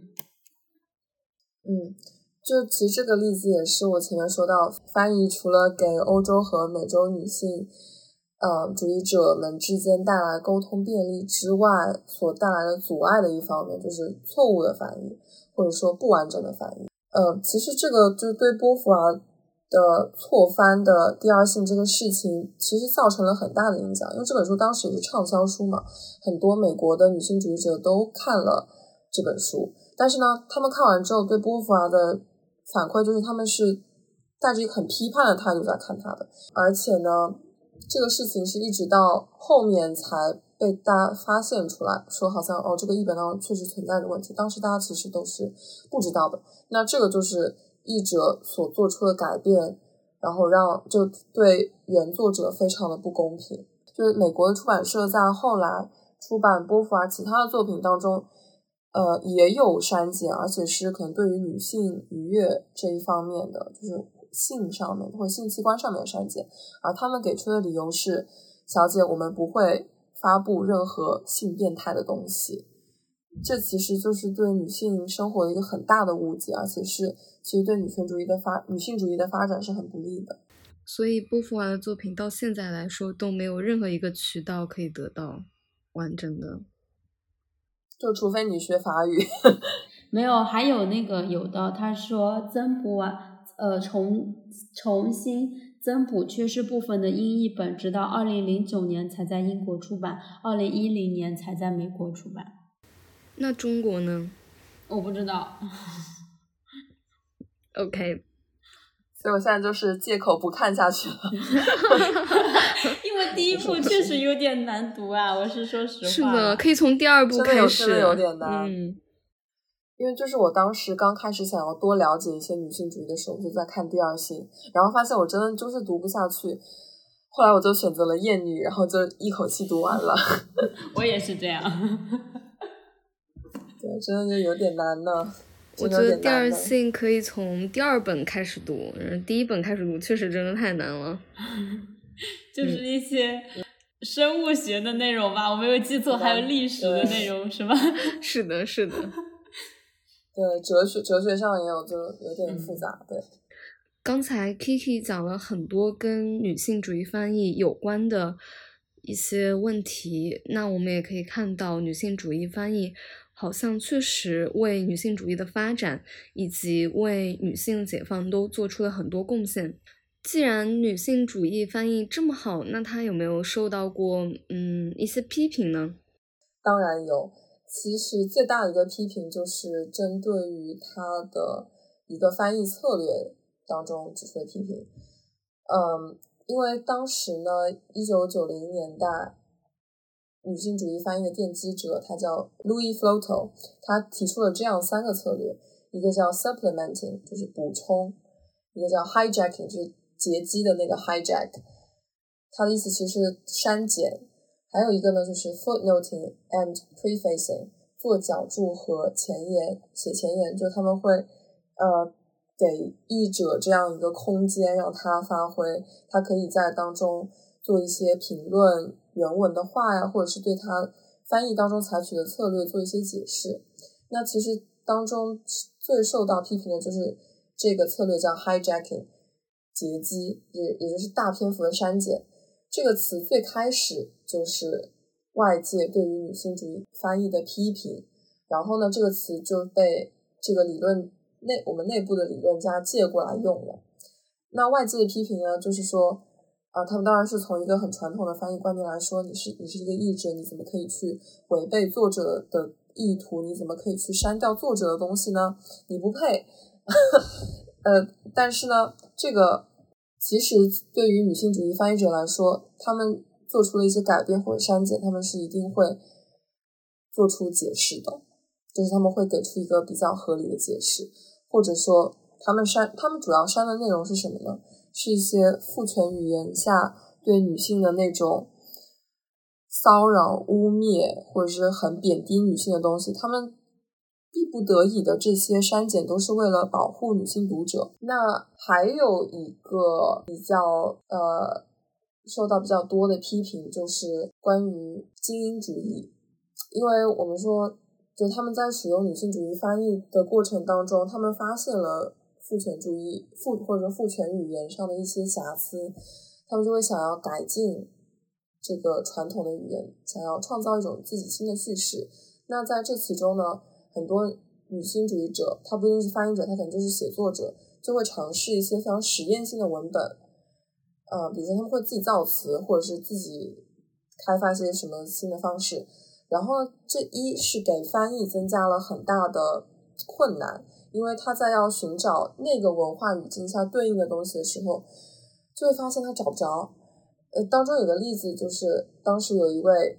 [1.68, 1.94] 嗯，
[2.42, 7.68] 就其实这个例子也是我前面说到，翻译除了给欧洲和美洲女性
[8.40, 11.68] 呃主义者们之间带来沟通便利之外，
[12.08, 15.20] 所带来的阻碍的一方面，就是错误的翻译
[15.54, 16.88] 或者说不完整的翻译。
[17.12, 18.98] 呃，其实这个就对波伏娃
[19.72, 24.06] 的错翻的第二性这个事情，其实造成了很大的影响。
[24.14, 25.82] 因为这本书当时也是畅销书嘛，
[26.22, 28.68] 很多美国的女性主义者都看了
[29.10, 29.72] 这本书。
[29.96, 32.20] 但是呢，他们看完之后对波伏娃的
[32.74, 33.82] 反馈就是，他们是
[34.42, 36.28] 带着一个很批判的态度在看她的。
[36.54, 37.34] 而且呢，
[37.88, 44.34] 这个事情是一直到后面才被大家发现出来，说好像哦，这个译本当中确实存在着问题。
[44.34, 45.54] 当时大家其实都是
[45.90, 46.42] 不知道的。
[46.68, 47.56] 那这个就是。
[47.84, 49.80] 译者所做出的改变，
[50.20, 53.66] 然后让就对原作者非常的不公平。
[53.94, 55.90] 就是美国的出版社在后来
[56.20, 58.24] 出版波伏娃其他的作品当中，
[58.94, 66.48] 呃，也有删减，而且是可能对于女性愉悦这一方面的，就是性上面或者性器官上面的删减。
[66.82, 68.28] 而他们给出的理由是：
[68.66, 69.90] 小姐，我们不会
[70.22, 72.66] 发布任何性变态的东西。
[73.44, 80.40] 这其实就是对女性生活的一个很大的误解，而且是其实对女权主义的发女性主义的发展是很不利的。
[80.86, 85.44] 所以波伏娃的作品到现在来说都没有任何一个渠道可以得到
[85.94, 86.62] 完整的，
[87.98, 89.26] 就除非你学法语。
[90.12, 93.16] 没有，还有那个有的，他说增补完，
[93.58, 94.36] 呃，重
[94.76, 102.46] 重新增补缺失部分的英译本，直到二零零九年才在英国出版，二零一零年才在美国出版。
[103.42, 104.30] 那中国呢？
[104.88, 105.58] 我不知道。
[107.74, 108.24] OK，
[109.20, 111.16] 所以我现在就是借口不看下去了。
[113.04, 116.08] 因为第一部 确实有点难读啊，我是说实话。
[116.08, 117.88] 是的，可以从第二部开始。
[117.88, 118.66] 真的有点难。
[118.72, 118.96] 嗯。
[119.98, 126.60] 因为就是我当时刚开始想要多了解一些女性主义的时候，就在看第二性，然后发现我真的就是读不下去。
[127.30, 130.14] 后来我就选择了厌女，然后就一口气读完了。
[130.94, 131.64] 我也是这样。
[133.82, 135.34] 对，真的就有点难呢。
[135.78, 138.94] 我觉得第二性可以从第二本开始读，
[139.26, 141.20] 第一本开始读确实真的太难了。
[142.54, 143.42] 就是一些
[144.02, 147.74] 生物学的内容吧，我没有记错，还有历史的内容是吧？
[148.22, 148.94] 是的，是的。
[148.96, 153.04] 对，哲学哲学上也有，就有点复杂。
[153.08, 153.18] 对。
[154.04, 158.36] 刚才 Kiki 讲了很多跟女性主义翻译有关的
[159.04, 162.94] 一些问题，那我们也可以看到女性主义翻译。
[163.42, 166.04] 好像确实为女性主义的发展
[166.36, 169.80] 以及为女性解放都做出了很多贡献。
[170.22, 175.96] 既然女性主义翻译这么好，那她有没有受到过嗯一些批评呢？
[176.62, 177.32] 当然有。
[177.66, 181.02] 其实最大的一个批评就是针对于她
[181.32, 181.68] 的
[182.06, 183.34] 一个翻译策略
[183.66, 184.86] 当中指出的批评。
[185.66, 187.50] 嗯，因为当时呢，
[187.96, 189.08] 一九九零年代。
[190.44, 193.52] 女性主义翻译的奠基者，他叫 Louis Floto，
[193.82, 195.56] 他提出了这样三个策略：
[195.92, 198.12] 一个叫 supplementing，就是补充；
[198.74, 201.52] 一个叫 hijacking，就是劫机的那个 hijack，
[202.52, 204.10] 它的意思其实是删减；
[204.72, 212.12] 还有一个呢，就是 footnoting and prefacing，做脚注和前言，写前言，就他们会呃
[212.58, 217.30] 给译者这样一个空间，让他发挥，他可以在当中
[217.62, 218.96] 做一些评论。
[219.14, 220.92] 原文的话呀，或者是对它
[221.28, 223.62] 翻译当中采取的策略做一些解释。
[224.10, 225.40] 那其实当中
[225.80, 227.18] 最受到批评的就是
[227.58, 229.06] 这个策略叫 hijacking，
[229.74, 232.26] 劫机，也也就是大篇幅的删减。
[232.70, 234.92] 这个词最开始就是
[235.34, 238.06] 外界对于女性主义翻译的批评，
[238.48, 243.82] 然后呢，这个词就被这个理论内我们内部的理论家借过来用了。
[244.52, 246.22] 那外界的批评呢，就是说。
[246.72, 253.42] 啊，他们当然是从一个很传统的翻译观念来说，你是你是一个译者，你怎么可以去违背作者的意图？
[253.42, 255.58] 你怎么可以去删掉作者的东西呢？
[255.88, 256.46] 你不配。
[257.84, 259.66] 呃，但是呢，这个
[260.18, 260.56] 其实
[260.94, 265.98] 对于女性主义翻译者来说，他们做出了一些改变或者删减，他们是一定会
[267.12, 268.22] 做出解释的，
[268.74, 271.12] 就是他们会给出一个比较合理的解释，
[271.50, 274.60] 或者说他们删，他们主要删的内容是什么呢？
[274.94, 278.50] 是一些父权语言下对女性的那种
[279.70, 283.14] 骚扰、污蔑，或者是很贬低女性的东西。
[283.14, 283.54] 他们
[284.32, 287.92] 逼不得已的这些删减，都是为了保护女性读者。
[288.00, 290.58] 那还有一个比较
[291.08, 291.66] 呃
[292.26, 296.12] 受到比较多的批评，就是关于精英主义，
[296.72, 297.78] 因为我们说，
[298.16, 302.16] 就他们在使用女性主义翻译的过程当中，他们发现了。
[302.52, 305.94] 父权主义、父或者说父权语言上的一些瑕疵，
[306.50, 307.90] 他们就会想要改进
[308.62, 312.10] 这个传统的语言，想要创造一种自己新的叙事。
[312.48, 313.62] 那在这其中呢，
[313.94, 314.30] 很多
[314.68, 320.18] 女性主义者，她不一定是翻译者，她可能就是写作者，就会尝试一些非常实验性的文本，
[321.10, 323.64] 呃，比如说他们会自己造词，或者是自己
[324.26, 325.88] 开发一些什么新的方式。
[326.28, 329.66] 然后这一是给翻译增加了很大的
[330.06, 334.84] 困难，因为他在要寻找那个文化语境下对应的东西的时候，
[335.56, 336.74] 就会发现他找不着。
[337.34, 339.98] 呃，当中有个例子就是，当时有一位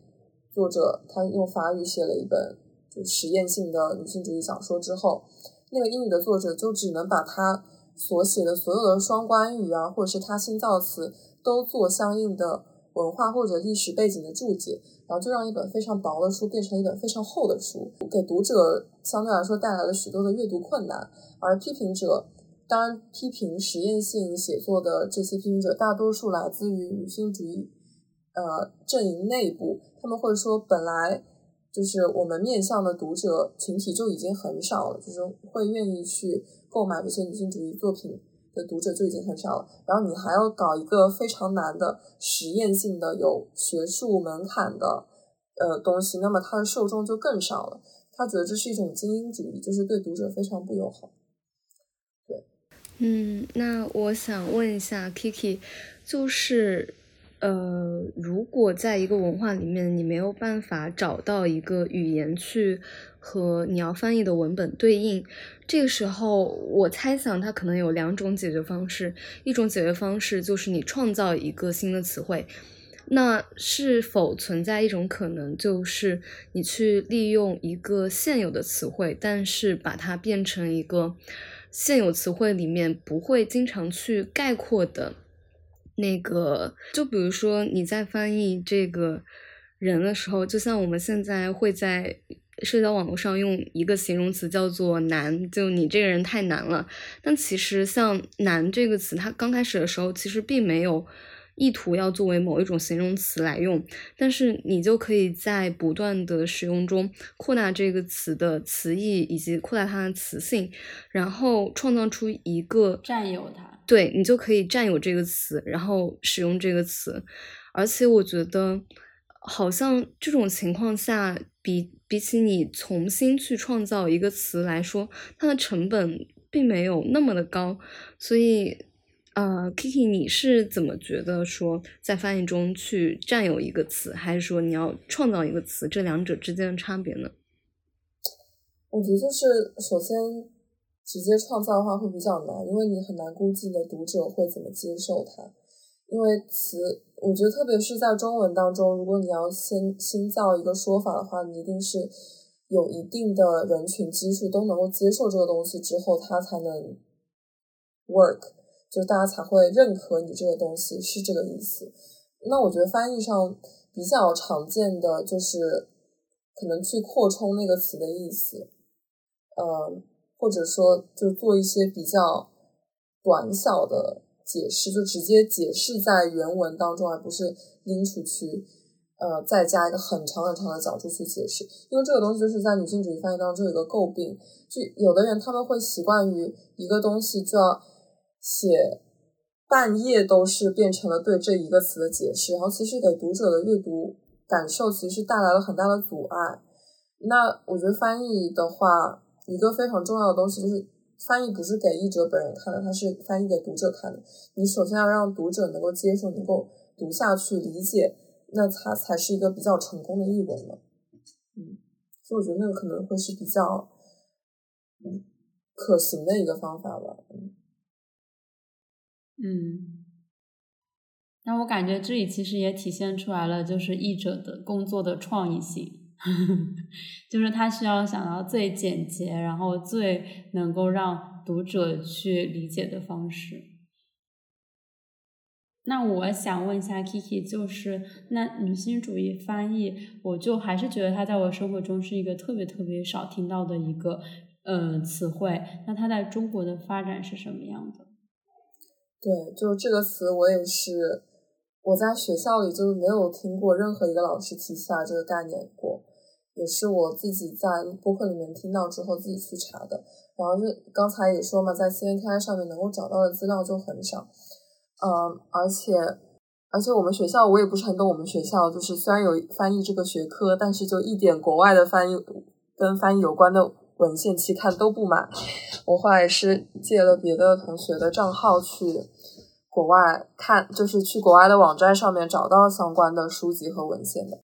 [0.52, 2.58] 作者，他用法语写了一本
[2.90, 5.22] 就实验性的女性主义小说之后，
[5.70, 7.64] 那个英语的作者就只能把他
[7.96, 12.64] 所写的所有的双关语啊，或者是他新造词，都做相应的
[12.94, 14.80] 文化或者历史背景的注解。
[15.08, 21.10] 然后就让一本非常薄的书变成一本非常厚的书，给读者相对来说带来了许多的阅读困难。
[21.38, 22.24] 而批评者，
[22.66, 27.70] 当然批评实验性写作的这些批评者，大多数来自于女性主义
[28.32, 31.22] 呃阵营内部，他们会说，本来
[31.70, 35.20] 就是我们面向的读者群体就已经很少了，就是
[35.50, 38.18] 会愿意去购买这些女性主义作品。
[38.54, 45.04] 的读者就已经很少了，然后你还要搞一个非常难的实验性的、有学术门槛的
[45.56, 47.80] 呃东西，那么它的受众就更少了。
[48.12, 51.10] 他觉得这是一种精英主义，就是对读者非常不友好。
[52.26, 52.44] 对，
[52.98, 55.58] 嗯，那我想问一下 Kiki，
[56.04, 56.94] 就是。
[57.42, 62.80] 呃，如果在一个文化里面，你没有办法找到一个语言去
[63.18, 65.24] 和你要翻译的文本对应，
[65.66, 69.12] 这个时候，我猜想它可能有两种解决方式。
[69.42, 72.46] 一种解决方式就是你创造一个新的词汇。
[73.06, 76.22] 那是否存在一种可能，就是
[76.52, 81.16] 你去利用一个现有的词汇，但是把它变成一个
[81.72, 85.14] 现有词汇里面不会经常去概括的？
[86.02, 89.22] 那个，就比如说你在翻译这个
[89.78, 92.14] 人的时候，就像我们现在会在
[92.62, 96.86] 社交网络上用一个形容词叫做“难”，就你这个人太难了。
[97.22, 101.06] 但其实像“难”这个词，它刚开始的时候其实并没有。
[101.54, 103.84] 意图要作为某一种形容词来用，
[104.16, 110.72] 但是你就可以在不断的使用中扩大这个词的词义以及扩大它的词性，
[111.10, 113.71] 然后创造出一个占有它。
[113.92, 117.22] 对你就可以占有这个词，然后使用这个词。
[117.74, 118.80] 而且我觉得，
[119.40, 127.78] 好像这种情况下，比比起你重新去创造一个词来说，它的成本并没有那么的高，
[128.18, 128.86] 所以。
[129.34, 137.30] 呃，Kiki，你是怎么觉得说在翻译中去占有一个词，还是说你要创造一个词，这两者之间的差别呢？
[138.90, 140.14] 我觉得就是首先
[141.12, 145.42] 直接创造的话会比较难，因为你很难估计你的读者会怎么接受它。
[146.06, 152.08] 因为词，我觉得特别是在中文当中，如果你要先新造一个说法的话，你一定是
[152.68, 156.96] 有一定的人群基数都能够接受这个东西之后，它才能
[158.06, 158.40] work。
[158.90, 161.92] 就大家才会认可你这个东西是这个意思。
[162.48, 163.54] 那我觉得翻译上
[163.92, 165.88] 比较常见的就是
[166.54, 168.68] 可能去扩充那个词的意思，
[169.56, 170.02] 呃，
[170.42, 172.50] 或者说就做一些比较
[173.22, 178.66] 短小的解释，就直接解释在原文当中，而不是拎出去，
[179.20, 181.62] 呃，再加一个很长很长的角度去解释。
[181.90, 184.36] 因为这个东西就是在女性主义翻译当中有一个诟病，
[184.68, 187.80] 就有的人他们会习惯于一个东西就要。
[188.42, 188.66] 写
[189.68, 194.16] 半页都是变成了对这一个词的解释，然后其实给读者的阅读
[194.48, 196.60] 感受其实带来了很大的阻碍。
[197.20, 199.22] 那我觉得翻译的话，
[199.52, 200.86] 一个非常重要的东西就是
[201.18, 204.22] 翻译不是给译者本人看的，它是翻译给读者看的。
[204.54, 208.16] 你首先要让读者能够接受，能够读下去、理解，
[208.52, 210.80] 那它才是一个比较成功的译文了。
[211.54, 211.78] 嗯，
[212.22, 213.88] 所以我觉得那个可能会是比较
[215.04, 215.24] 嗯
[215.74, 217.18] 可行的一个方法吧。
[217.30, 217.54] 嗯。
[219.44, 220.04] 嗯，
[221.44, 226.01] 那我感觉这里其实也体现出来了，就是译者的工作的创意性，
[227.30, 233.70] 就是他需要想到最简洁，然后最能够让读者去理解的方式。
[235.84, 244.20] 那我想问一下 Kiki，就是那女性主义翻译，我就还是觉得它在我生活中是一个特别特别少听到的一个
[244.62, 245.60] 嗯词汇。
[245.88, 248.06] 那它在中国的发展是什么样的？
[249.20, 251.24] 对，就是这个词，我也是
[251.82, 256.04] 我在学校里就是没有听过任何一个老师提起来这个概念过，
[256.54, 257.68] 也是我自己在
[258.02, 260.02] 播客里面听到之后自己去查的。
[260.36, 264.26] 然后就刚才也说嘛，在 CNK 上面能够找到的资料就很少，
[265.04, 265.92] 嗯，而且
[266.70, 272.16] 而且我们学校我也不是很懂，我们学校就是虽然有翻译这个学科，但是就一点国外的翻译
[272.76, 273.72] 跟翻译有关的。
[273.98, 275.28] 文献期刊都不买。
[275.86, 279.08] 我后来是借了别的同学的账号去
[279.68, 284.40] 国外看，就是去国外的网站上面找到相关的书籍和文献的。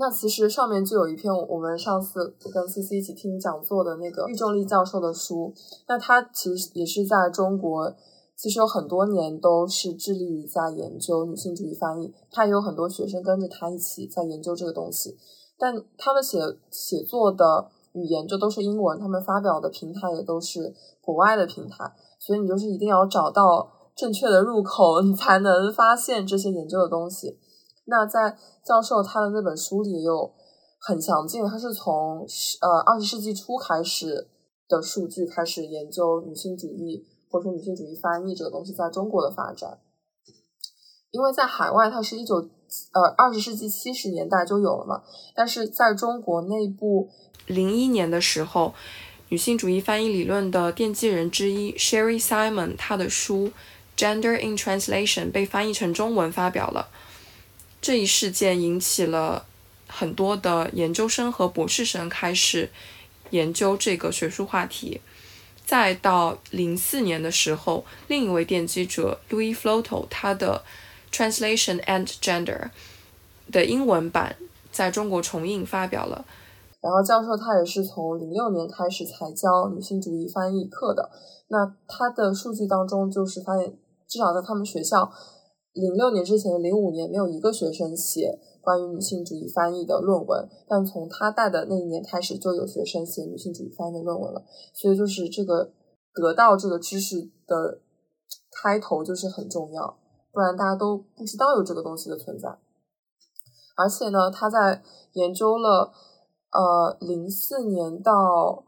[0.00, 5.52] 那其实上面就有一篇我们上次跟 C C 一起听讲座的那个郁仲立教授的书，
[5.86, 7.94] 那他其实也是在中国，
[8.34, 15.18] 其实有很多年都是致力于在研究女性主义翻译，他也有很多学生跟着他一起在研究这个东西，
[15.58, 16.38] 但他们写
[16.70, 27.38] 写作的语言就都是英文，他们发表的平台也都是国外的平台，所以你就是一定要找到正确的入口，你才能发现这些研究的东西。
[27.90, 30.32] 那在教授他的那本书里有
[30.78, 32.24] 很详尽，他是从
[32.60, 34.28] 呃二十世纪初开始
[34.68, 39.80] 的数据开始研究女性主义或者说女性主义翻译这个东西在中国的发展，
[41.10, 45.02] 因为在海外它是一九呃二十世纪七十年代就有了嘛，
[45.34, 47.10] 但是在中国内部
[47.46, 48.72] 零一年的时候，
[49.28, 53.48] 女性主义翻译理论的奠基人之一 Sherry Simon 她的书
[53.96, 56.88] 《Gender in Translation》被翻译成中文发表了。
[57.80, 59.46] 这一事件引起了
[59.88, 62.70] 很多的研究生和博士生开始
[63.30, 65.00] 研究这个学术话题。
[65.64, 70.62] 再到零四年的时候，另一位奠基者 Louis Floto 他的
[71.16, 72.44] 《Translation and Gender》
[73.50, 74.36] 的英文版
[74.70, 76.24] 在中国重印发表了。
[76.80, 81.10] 然后教授他也是从零六年开始才教女性主义翻译课的。
[81.48, 83.72] 那他的数据当中就是发现，
[84.08, 85.10] 至少在他们学校。
[85.72, 94.42] 零六年之前，零五年没有一个学生写关于女性主义翻译的论文，但从他带的那一年开始，就有学生写女性主义翻译的论文了。
[94.74, 95.72] 所以，就是这个
[96.12, 97.80] 得到这个知识的
[98.50, 99.96] 开头就是很重要，
[100.32, 102.48] 不然大家都不知道有这个东西的存在。
[103.76, 105.92] 而且呢，他在研究了
[106.50, 108.64] 呃零四年到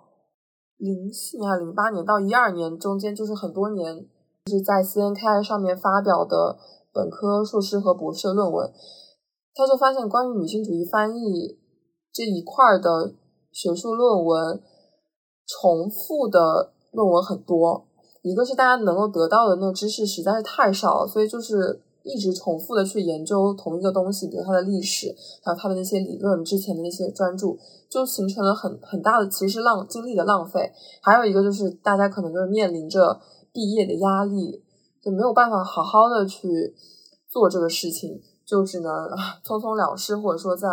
[0.77, 4.07] 零四年还是零八年到一二年中间，就是很多年，
[4.45, 6.57] 就是在 C N K I 上面发表的。
[6.93, 8.71] 本科、硕士和博士的论文，
[9.55, 11.59] 他就发现关于女性主义翻译
[12.13, 13.15] 这一块的
[13.51, 14.63] 学术论文
[15.47, 17.87] 重复的论文很多。
[18.23, 25.13] 一个是大家能够得到的那个知识实在是太少了，所以就是一直重复的去研究同一个东西，比如它的历史，
[25.43, 27.57] 还有它的那些理论之前的那些专著，
[27.89, 30.71] 就形成了很很大的其实浪精力的浪费。
[31.03, 33.21] 还有一个就是大家可能就是面临着
[33.53, 34.63] 毕业的压力。
[35.03, 36.75] 就没有办法好好的去
[37.29, 38.91] 做这个事情，就只能
[39.45, 40.69] 匆匆了事，或者说在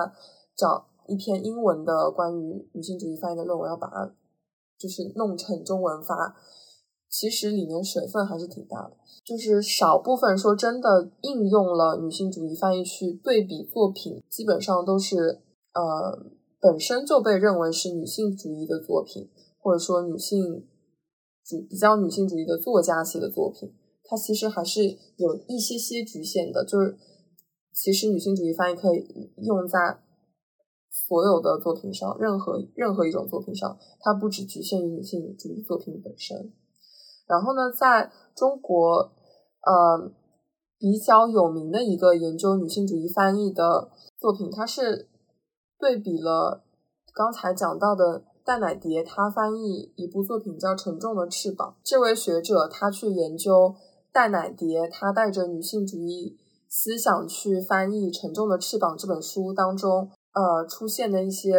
[0.55, 4.13] 找一篇英文的关于女性主义翻译的论文，要把它
[4.77, 6.35] 就是弄成中文发。
[7.11, 8.91] 其实里面水分还是挺大的，
[9.25, 15.41] 就是少部分说真的应用了女性主义翻译去对比作品，基本上都是
[15.73, 16.23] 呃
[16.59, 19.27] 本身就被认为是女性主义的作品，
[19.59, 20.67] 或者说女性
[21.43, 23.73] 主比较女性主义的作家写的作品。
[24.09, 24.81] 它其实还是
[25.17, 26.97] 有一些些局限的，就是
[27.71, 29.99] 其实女性主义翻译可以用在
[30.89, 36.51] 所有的作品上，任何任何一种作品上，它不只局限于女性主义作品本身。
[37.27, 39.11] 然后呢，在中国，
[39.61, 40.11] 呃，
[40.79, 45.07] 比较有名的一个研究女性主义翻译的作品，它是
[45.77, 46.63] 对比了
[47.13, 53.75] 刚才讲到的戴乃蝶，他翻译一部作品叫《沉重的翅膀》，这位学者他去研究。
[54.11, 56.37] 戴乃蝶，她带着女性主义
[56.67, 61.53] 思想去翻译《沉重的翅膀》这本书当中，呃，出现的一些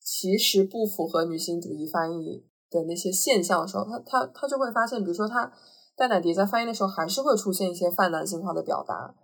[0.00, 5.52] 其实不符合女性主义翻译的那些现象的时候，他他他就会发现，比如说他
[5.96, 9.14] 戴乃蝶在翻译的时候，还是会出现一些泛男性化的表达，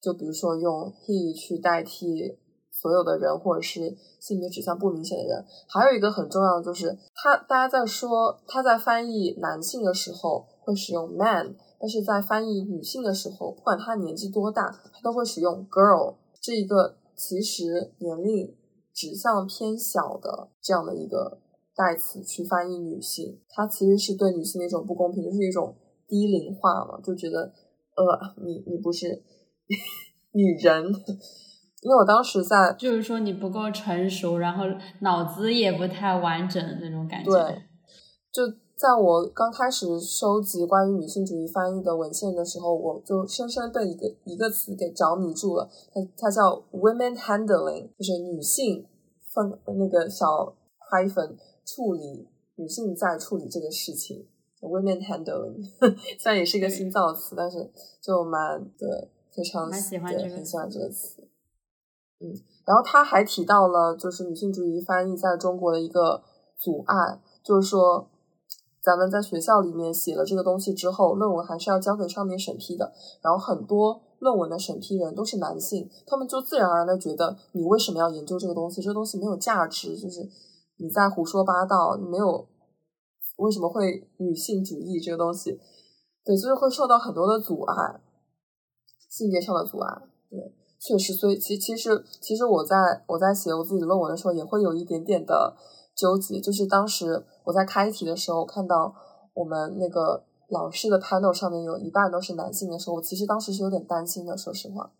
[0.00, 2.38] 就比如说用 he 去代替
[2.70, 5.44] 所有的人，或者是性别指向不明显的人。
[5.68, 11.56] 还有一个很重要的就是，他大家在说他在翻译男性的时候会使用 man。
[11.78, 18.54] 但是在翻译女性的时候，不管她年纪多大，她都会使用 girl 这一个其实年龄
[18.92, 21.40] 指向偏小的这样的一个
[21.74, 25.76] 代词去翻译女性，它其实是对女性的一种不公平，就是一种
[26.08, 27.52] 低龄化嘛，就觉得
[27.96, 29.22] 呃，你你不是
[30.32, 34.64] 女人，因为我当时在就是说你不够成熟，然后
[35.00, 37.62] 脑子也不太完整那种感觉，对，
[38.32, 38.63] 就。
[38.84, 45.66] 在我刚开始收集关于女性主义翻译的文献的时候，我就深深被一个一个词给着迷住了。
[45.90, 48.86] 它它叫 women handling，就是女性
[49.32, 50.54] 分那个小
[50.92, 54.28] hyphen 处理女性在处理这个事情。
[54.60, 55.64] women handling
[56.20, 57.70] 虽然也是一个新造词，但是
[58.02, 61.26] 就蛮对，非常喜欢这个很喜欢这个词。
[62.20, 62.28] 嗯，
[62.66, 66.22] 然后他还提到了就是女性主义翻译在中国的一个
[66.58, 67.22] 阻碍。
[67.42, 68.08] 就是说，
[68.84, 72.92] 咱们在学校里面写了这个东西之后，论文还是要交给上面审批的。
[73.22, 78.82] 然后很多论文的审批人都是男性，他们就自然而然的觉得你为什么要研究这个东西？
[78.82, 80.20] 这个东西没有价值，就是
[80.76, 82.46] 你在胡说八道，没有
[83.36, 85.58] 为什么会女性主义这个东西？
[86.22, 88.00] 对，就是会受到很多的阻碍，
[89.08, 90.02] 性别上的阻碍。
[90.30, 90.38] 对，
[90.78, 95.56] 确实，所以其其实其实我在我在写我自己的论文的时候，也会有一点点的
[95.94, 96.40] 纠结。
[96.40, 98.94] 就是当时我在开题的时候，看到
[99.34, 104.36] 我们那个老师的 panel 上面有一半都是男性的时候，我其实当时是有点担心的。
[104.36, 104.92] 说实话，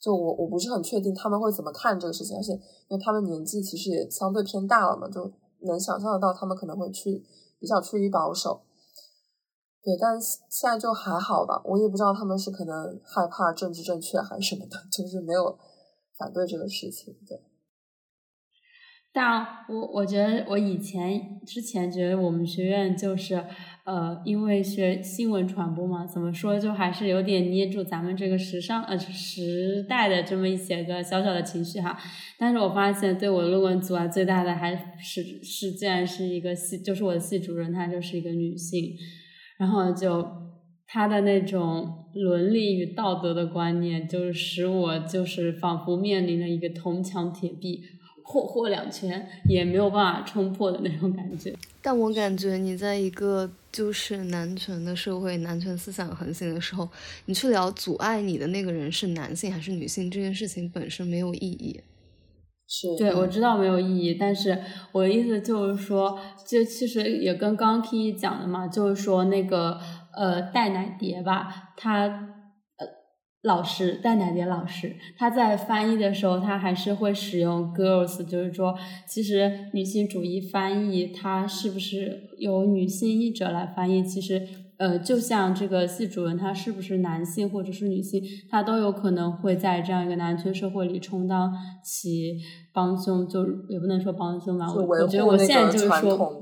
[0.00, 2.52] 就我我不是很确定他们会怎么看这个事情，而且
[2.88, 7.24] 因为他们年纪其实也相对偏大了嘛，就能想象得到他们可能会去
[7.58, 8.60] 比较趋于保守。
[9.82, 11.60] 对，但现在就还好吧。
[11.64, 15.58] 我也不知道他们是可能害怕政治正确还是什么的，就是没有
[16.16, 17.14] 反对这个事情。
[17.26, 17.38] 对，
[19.16, 23.44] 但我我觉得我以前之前觉得我们学院就是
[23.84, 31.96] 呃，因为学新闻传播嘛，怎么说就还是有点捏住咱们这个时尚呃时代的这么一些个小小的情绪哈。
[32.40, 38.96] 但是我发现对我论文阻碍最大的还是是，竟然是一个系，就是我的系主任，她就是一个女性。
[39.56, 40.26] 然后就
[40.88, 47.80] 他的那种伦理与道德的观念，就是使我就是仿佛面临了一个铜墙铁壁，
[48.24, 51.54] 霍霍两拳也没有办法冲破的那种感觉。
[51.80, 56.88] 但我感觉你在一个就是男权的社会，男权思想横行的时候，
[57.26, 61.80] 你去聊阻碍你的那个人是男性还是女性这件事情本身没有意义。
[62.66, 64.58] 是对，我知道没有意义，但是
[64.92, 66.18] 我的意思就是说，
[66.48, 69.78] 就其实也跟刚 K 讲的嘛，就是说那个
[70.16, 72.33] 呃带奶碟吧，他呃
[73.44, 78.74] 老师戴乃蝶老师，他在翻译的时候，他还是会使用 girls，就是说，
[79.06, 84.42] 其实女性主义翻译，它是不是由女性译者来翻译，其实。
[84.76, 88.20] 呃，就像这个系主任，他是不是男性或者是女性，
[88.50, 92.40] 他都有可能会在这样一个男权社会里充当其
[92.72, 94.66] 帮凶，就也不能说帮凶吧。
[94.74, 96.40] 我我觉得我现在就是说，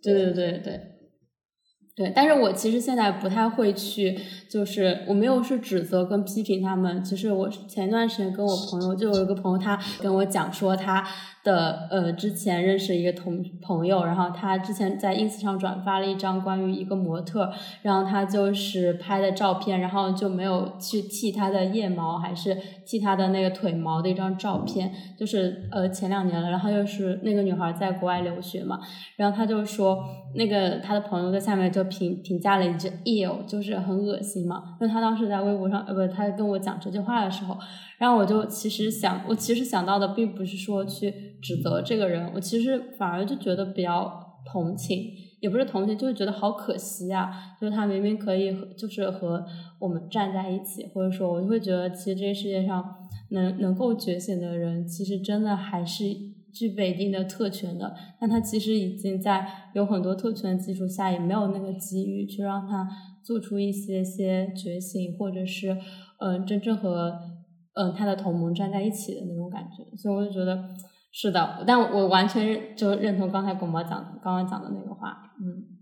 [0.00, 0.80] 对对对对。
[1.96, 4.20] 对，但是我其实现在不太会去，
[4.50, 7.02] 就是我没有是指责跟批评他们。
[7.02, 11.02] 其实我前一段时间跟我朋友，就有一个朋友，他跟我讲说他
[11.42, 28.80] 的呃之前认识一个同朋友，然后他之前在 ins 上转发了一张关于一个模特，然后他就是拍的照片，然后就没有去剃他的腋毛，还是剃他的那个腿毛的一张照片，就是呃前两年了，然后又是那个女孩在国外留学嘛，
[29.16, 31.85] 然后他就说那个他的朋友在下面就。
[31.86, 34.76] 评评价了一句 “ill”，就是很恶心嘛。
[34.80, 37.56] 因为他当时在微博上，呃，不，他跟我讲这句话的时候，
[37.98, 47.30] 然后我就其实想，我其实想到的并不是说去指责这个人，我其实反而就觉得比较同情，也不是同情，就是觉得好可惜啊。
[47.60, 49.44] 就是他明明可以，就是和
[49.78, 52.84] 我们站在一起，或者说，我就会觉得，其实这个世界上
[53.30, 56.35] 能能够觉醒的人，其实真的还是。
[56.56, 62.88] 具备一定的特权的，但他其实已经在有很多特权的基础下，也没有那个机遇去让他
[63.22, 65.76] 做出一些些觉醒，或者是
[66.18, 67.12] 嗯，真正和
[67.74, 69.84] 嗯他的同盟站在一起的那种感觉。
[69.98, 70.70] 所以我就觉得
[71.12, 75.76] 是的，但我完全认就认同刚才巩毛讲刚刚讲的那个话，嗯。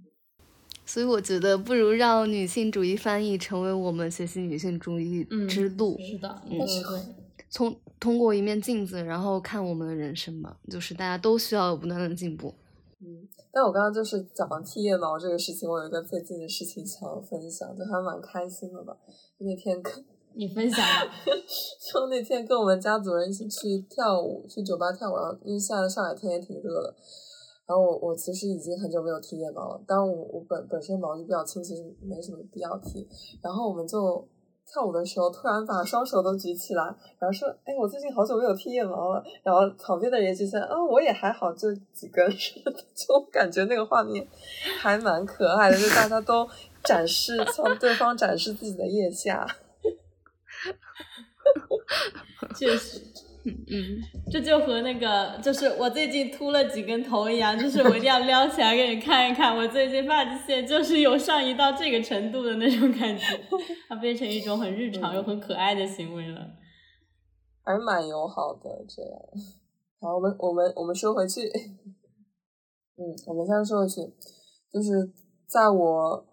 [0.87, 5.97] 所以我觉得不如让女性主义翻译成为我们学习女性主义之路。
[5.99, 7.24] 是的，对对对。
[7.55, 12.53] 从通过一面镜子，然后看我们的人生嘛，就是大家都需要不断的进步。
[12.99, 18.97] 嗯，但我刚刚就是讲到剃腋毛这个事情，我有一个最近的事情想要分享，就还蛮开心的吧。
[19.39, 21.13] 那天跟你分享了，
[21.79, 26.93] 就那天跟我们家族人一起去跳舞，去酒吧跳舞，然后因为现在上海天也挺热的，
[27.67, 33.09] 然后我我其实已经很久没有剃腋毛了，但我我本本身毛就比较轻，其实没什么必要剃，
[33.41, 34.27] 然后我们就。
[34.67, 36.83] 跳舞的时候，突然把双手都举起来，
[37.19, 42.29] 然后说：“哎，我最近好久没有剃腋毛了。”然后旁边的人就说：“嗯，我也还好，就几根。
[42.95, 44.27] ”就感觉那个画面
[44.81, 46.49] 还蛮可爱的，就大家都
[46.83, 49.47] 展示向对方展示自己的腋下。
[52.57, 53.01] 确实。
[53.71, 54.01] 嗯，
[54.33, 63.25] 这就和那个，就是我最近秃了几根头一样，就是我一定要撩起来给你看一看，我最近发际线就是有上移到这个程度的那种感觉，
[63.89, 66.41] 它变成一种很日常又很可爱的行为了，
[67.63, 69.21] 还蛮友好的这样。
[70.01, 71.43] 好，我们我们我们说回去，
[72.97, 74.01] 嗯，我们现在说回去，
[74.73, 75.13] 就是
[75.47, 76.27] 在我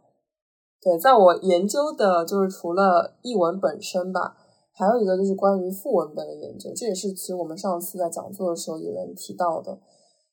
[0.81, 4.37] 对，在我研究的，就是除了译文本身吧。
[4.73, 9.79] 还有一个就是关于副文本的研究，这也是其实我们上次在讲座的时候有人提到的，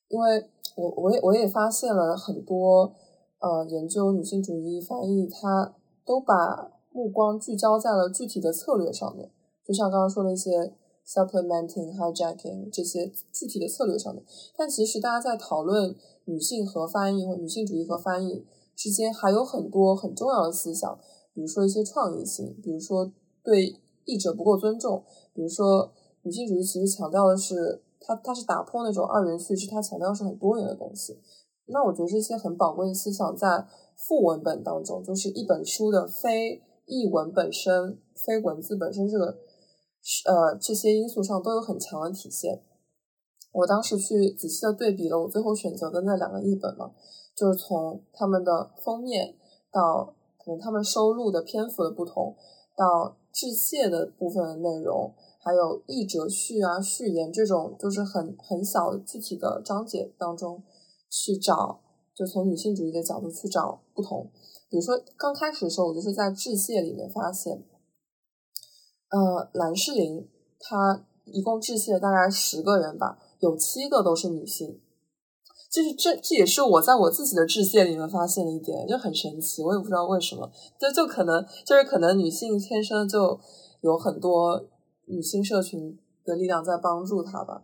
[0.07, 2.93] 因为我我也我也发现了很多
[3.39, 5.75] 呃研究女性主义翻译，它
[6.05, 9.29] 都把目光聚焦在了具体的策略上面，
[9.63, 10.73] 就像刚刚说的一些
[11.05, 14.23] supplementing、hijacking 这些具体的策略上面。
[14.57, 20.97] 但其实大家在讨论女性和翻译或女性主义和翻译之间，还有很多很重要的思想，
[21.33, 23.11] 比如说一些创意性，比如说
[23.43, 23.75] 对
[24.09, 25.03] 译者不够尊重，
[25.33, 25.91] 比如说
[26.23, 27.83] 女性主义其实强调的是。
[28.01, 31.19] 它它是打破那种二元叙事，它强调是很多元的东西。
[31.65, 39.25] 那我觉得这些很宝贵的思想在副文本当中，就是一本书的非译文本身、非文字本身这个
[40.25, 42.63] 呃这些因素上都有很强的体现。
[43.51, 46.91] 我当时去仔细的对比了我最后选择的那两个译本嘛，
[47.35, 49.35] 就是从他们的封面
[49.73, 52.33] 到可能他们收录的篇幅的不同，
[52.77, 55.13] 到致谢的部分的内容。
[55.41, 60.61] 还有译者序啊、序言这种，就是很很小具体的章节当中
[61.09, 61.79] 去找，
[62.13, 64.29] 就从女性主义的角度去找不同。
[64.69, 67.63] 比如说刚开始的时候，我就是在致谢里面发现，
[69.09, 74.81] 呃，兰士林他一共致谢大概十个人吧，有七个都是女性，
[75.69, 83.39] 就是这这也是我在我自己的致谢里面发现的一点，就很神奇，我也不知道为什么，就就可能就是可能女性天生就
[83.81, 84.67] 有很多。
[85.11, 87.63] 女性社群的力量在帮助她吧，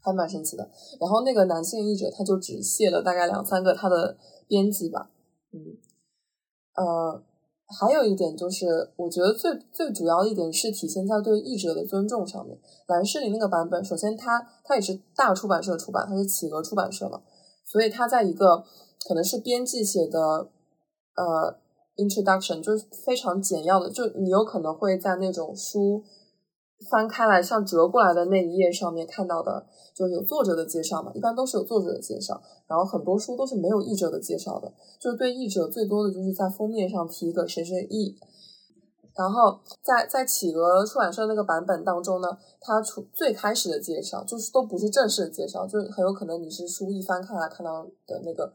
[0.00, 0.70] 还蛮神奇的。
[0.98, 4.16] 然后那个男性译者他就只谢了大概两三个他的
[4.48, 5.10] 编辑吧，
[5.52, 5.76] 嗯，
[6.74, 7.22] 呃，
[7.68, 12.58] 还有一点就是，我觉得最最主要的一点是体现在对译者的尊重上面。
[12.86, 17.20] 蓝士林那个版本，首先它它也是大出版社出版，它是企鹅出版社嘛，
[17.64, 18.64] 所以它在一个
[19.08, 20.20] 可能是编辑写的，
[21.16, 21.58] 呃。
[21.98, 26.04] Introduction 就是非常简要的，就你有可能会在那种书
[26.90, 38.14] 翻开来像折过来的那一页上面看到的，就有作者的介绍嘛，一般都是有作者的介绍，然后很多书都是没有译者的介绍的，就是对译者最多的就是在封面上提一个谁谁译，
[39.14, 42.28] 然后在在企鹅出版社那个版本当中呢，
[42.60, 48.52] 它出最开始的介绍就是都不是正式的介绍，就很有可能你是书一翻开来看到的那个。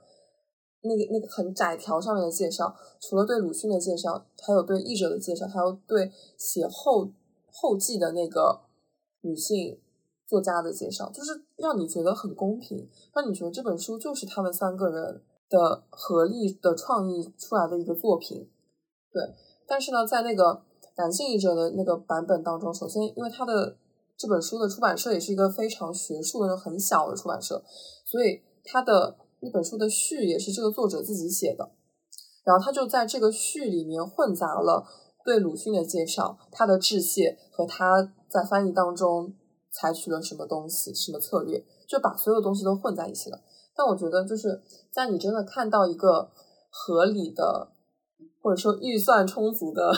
[0.84, 7.08] 那个那个很窄条上面的介绍，除了对鲁迅的介绍，还有对译者的介绍，还有对写后
[7.52, 8.62] 后记的那个
[9.22, 9.80] 女性
[10.26, 18.50] 作家的介绍，就是让你觉得很公平，让你觉得这本书就是他们三个人的合力的创意出来的一个作品。
[19.12, 19.22] 对，
[19.68, 20.64] 但是呢，在那个
[20.98, 23.78] 男性译者的那个版本当中，首先因为他的
[24.18, 27.64] 这本书的出版社也是一个非常学术的很小的出版社，
[28.06, 29.18] 所以他的。
[29.44, 31.68] 那本书的序也是这个作者自己写的，
[32.44, 34.86] 然后他就在这个序里面混杂了
[35.24, 39.34] 对鲁迅的介绍、他的致谢和他在翻译当中
[39.72, 43.40] 采取了什么东西、什么策略，就把所有东西都混在一起了。
[43.76, 44.62] 但我觉得就是
[44.92, 46.30] 在你真的看到一个
[46.70, 47.72] 合理的
[48.42, 49.92] 或者说预算充足的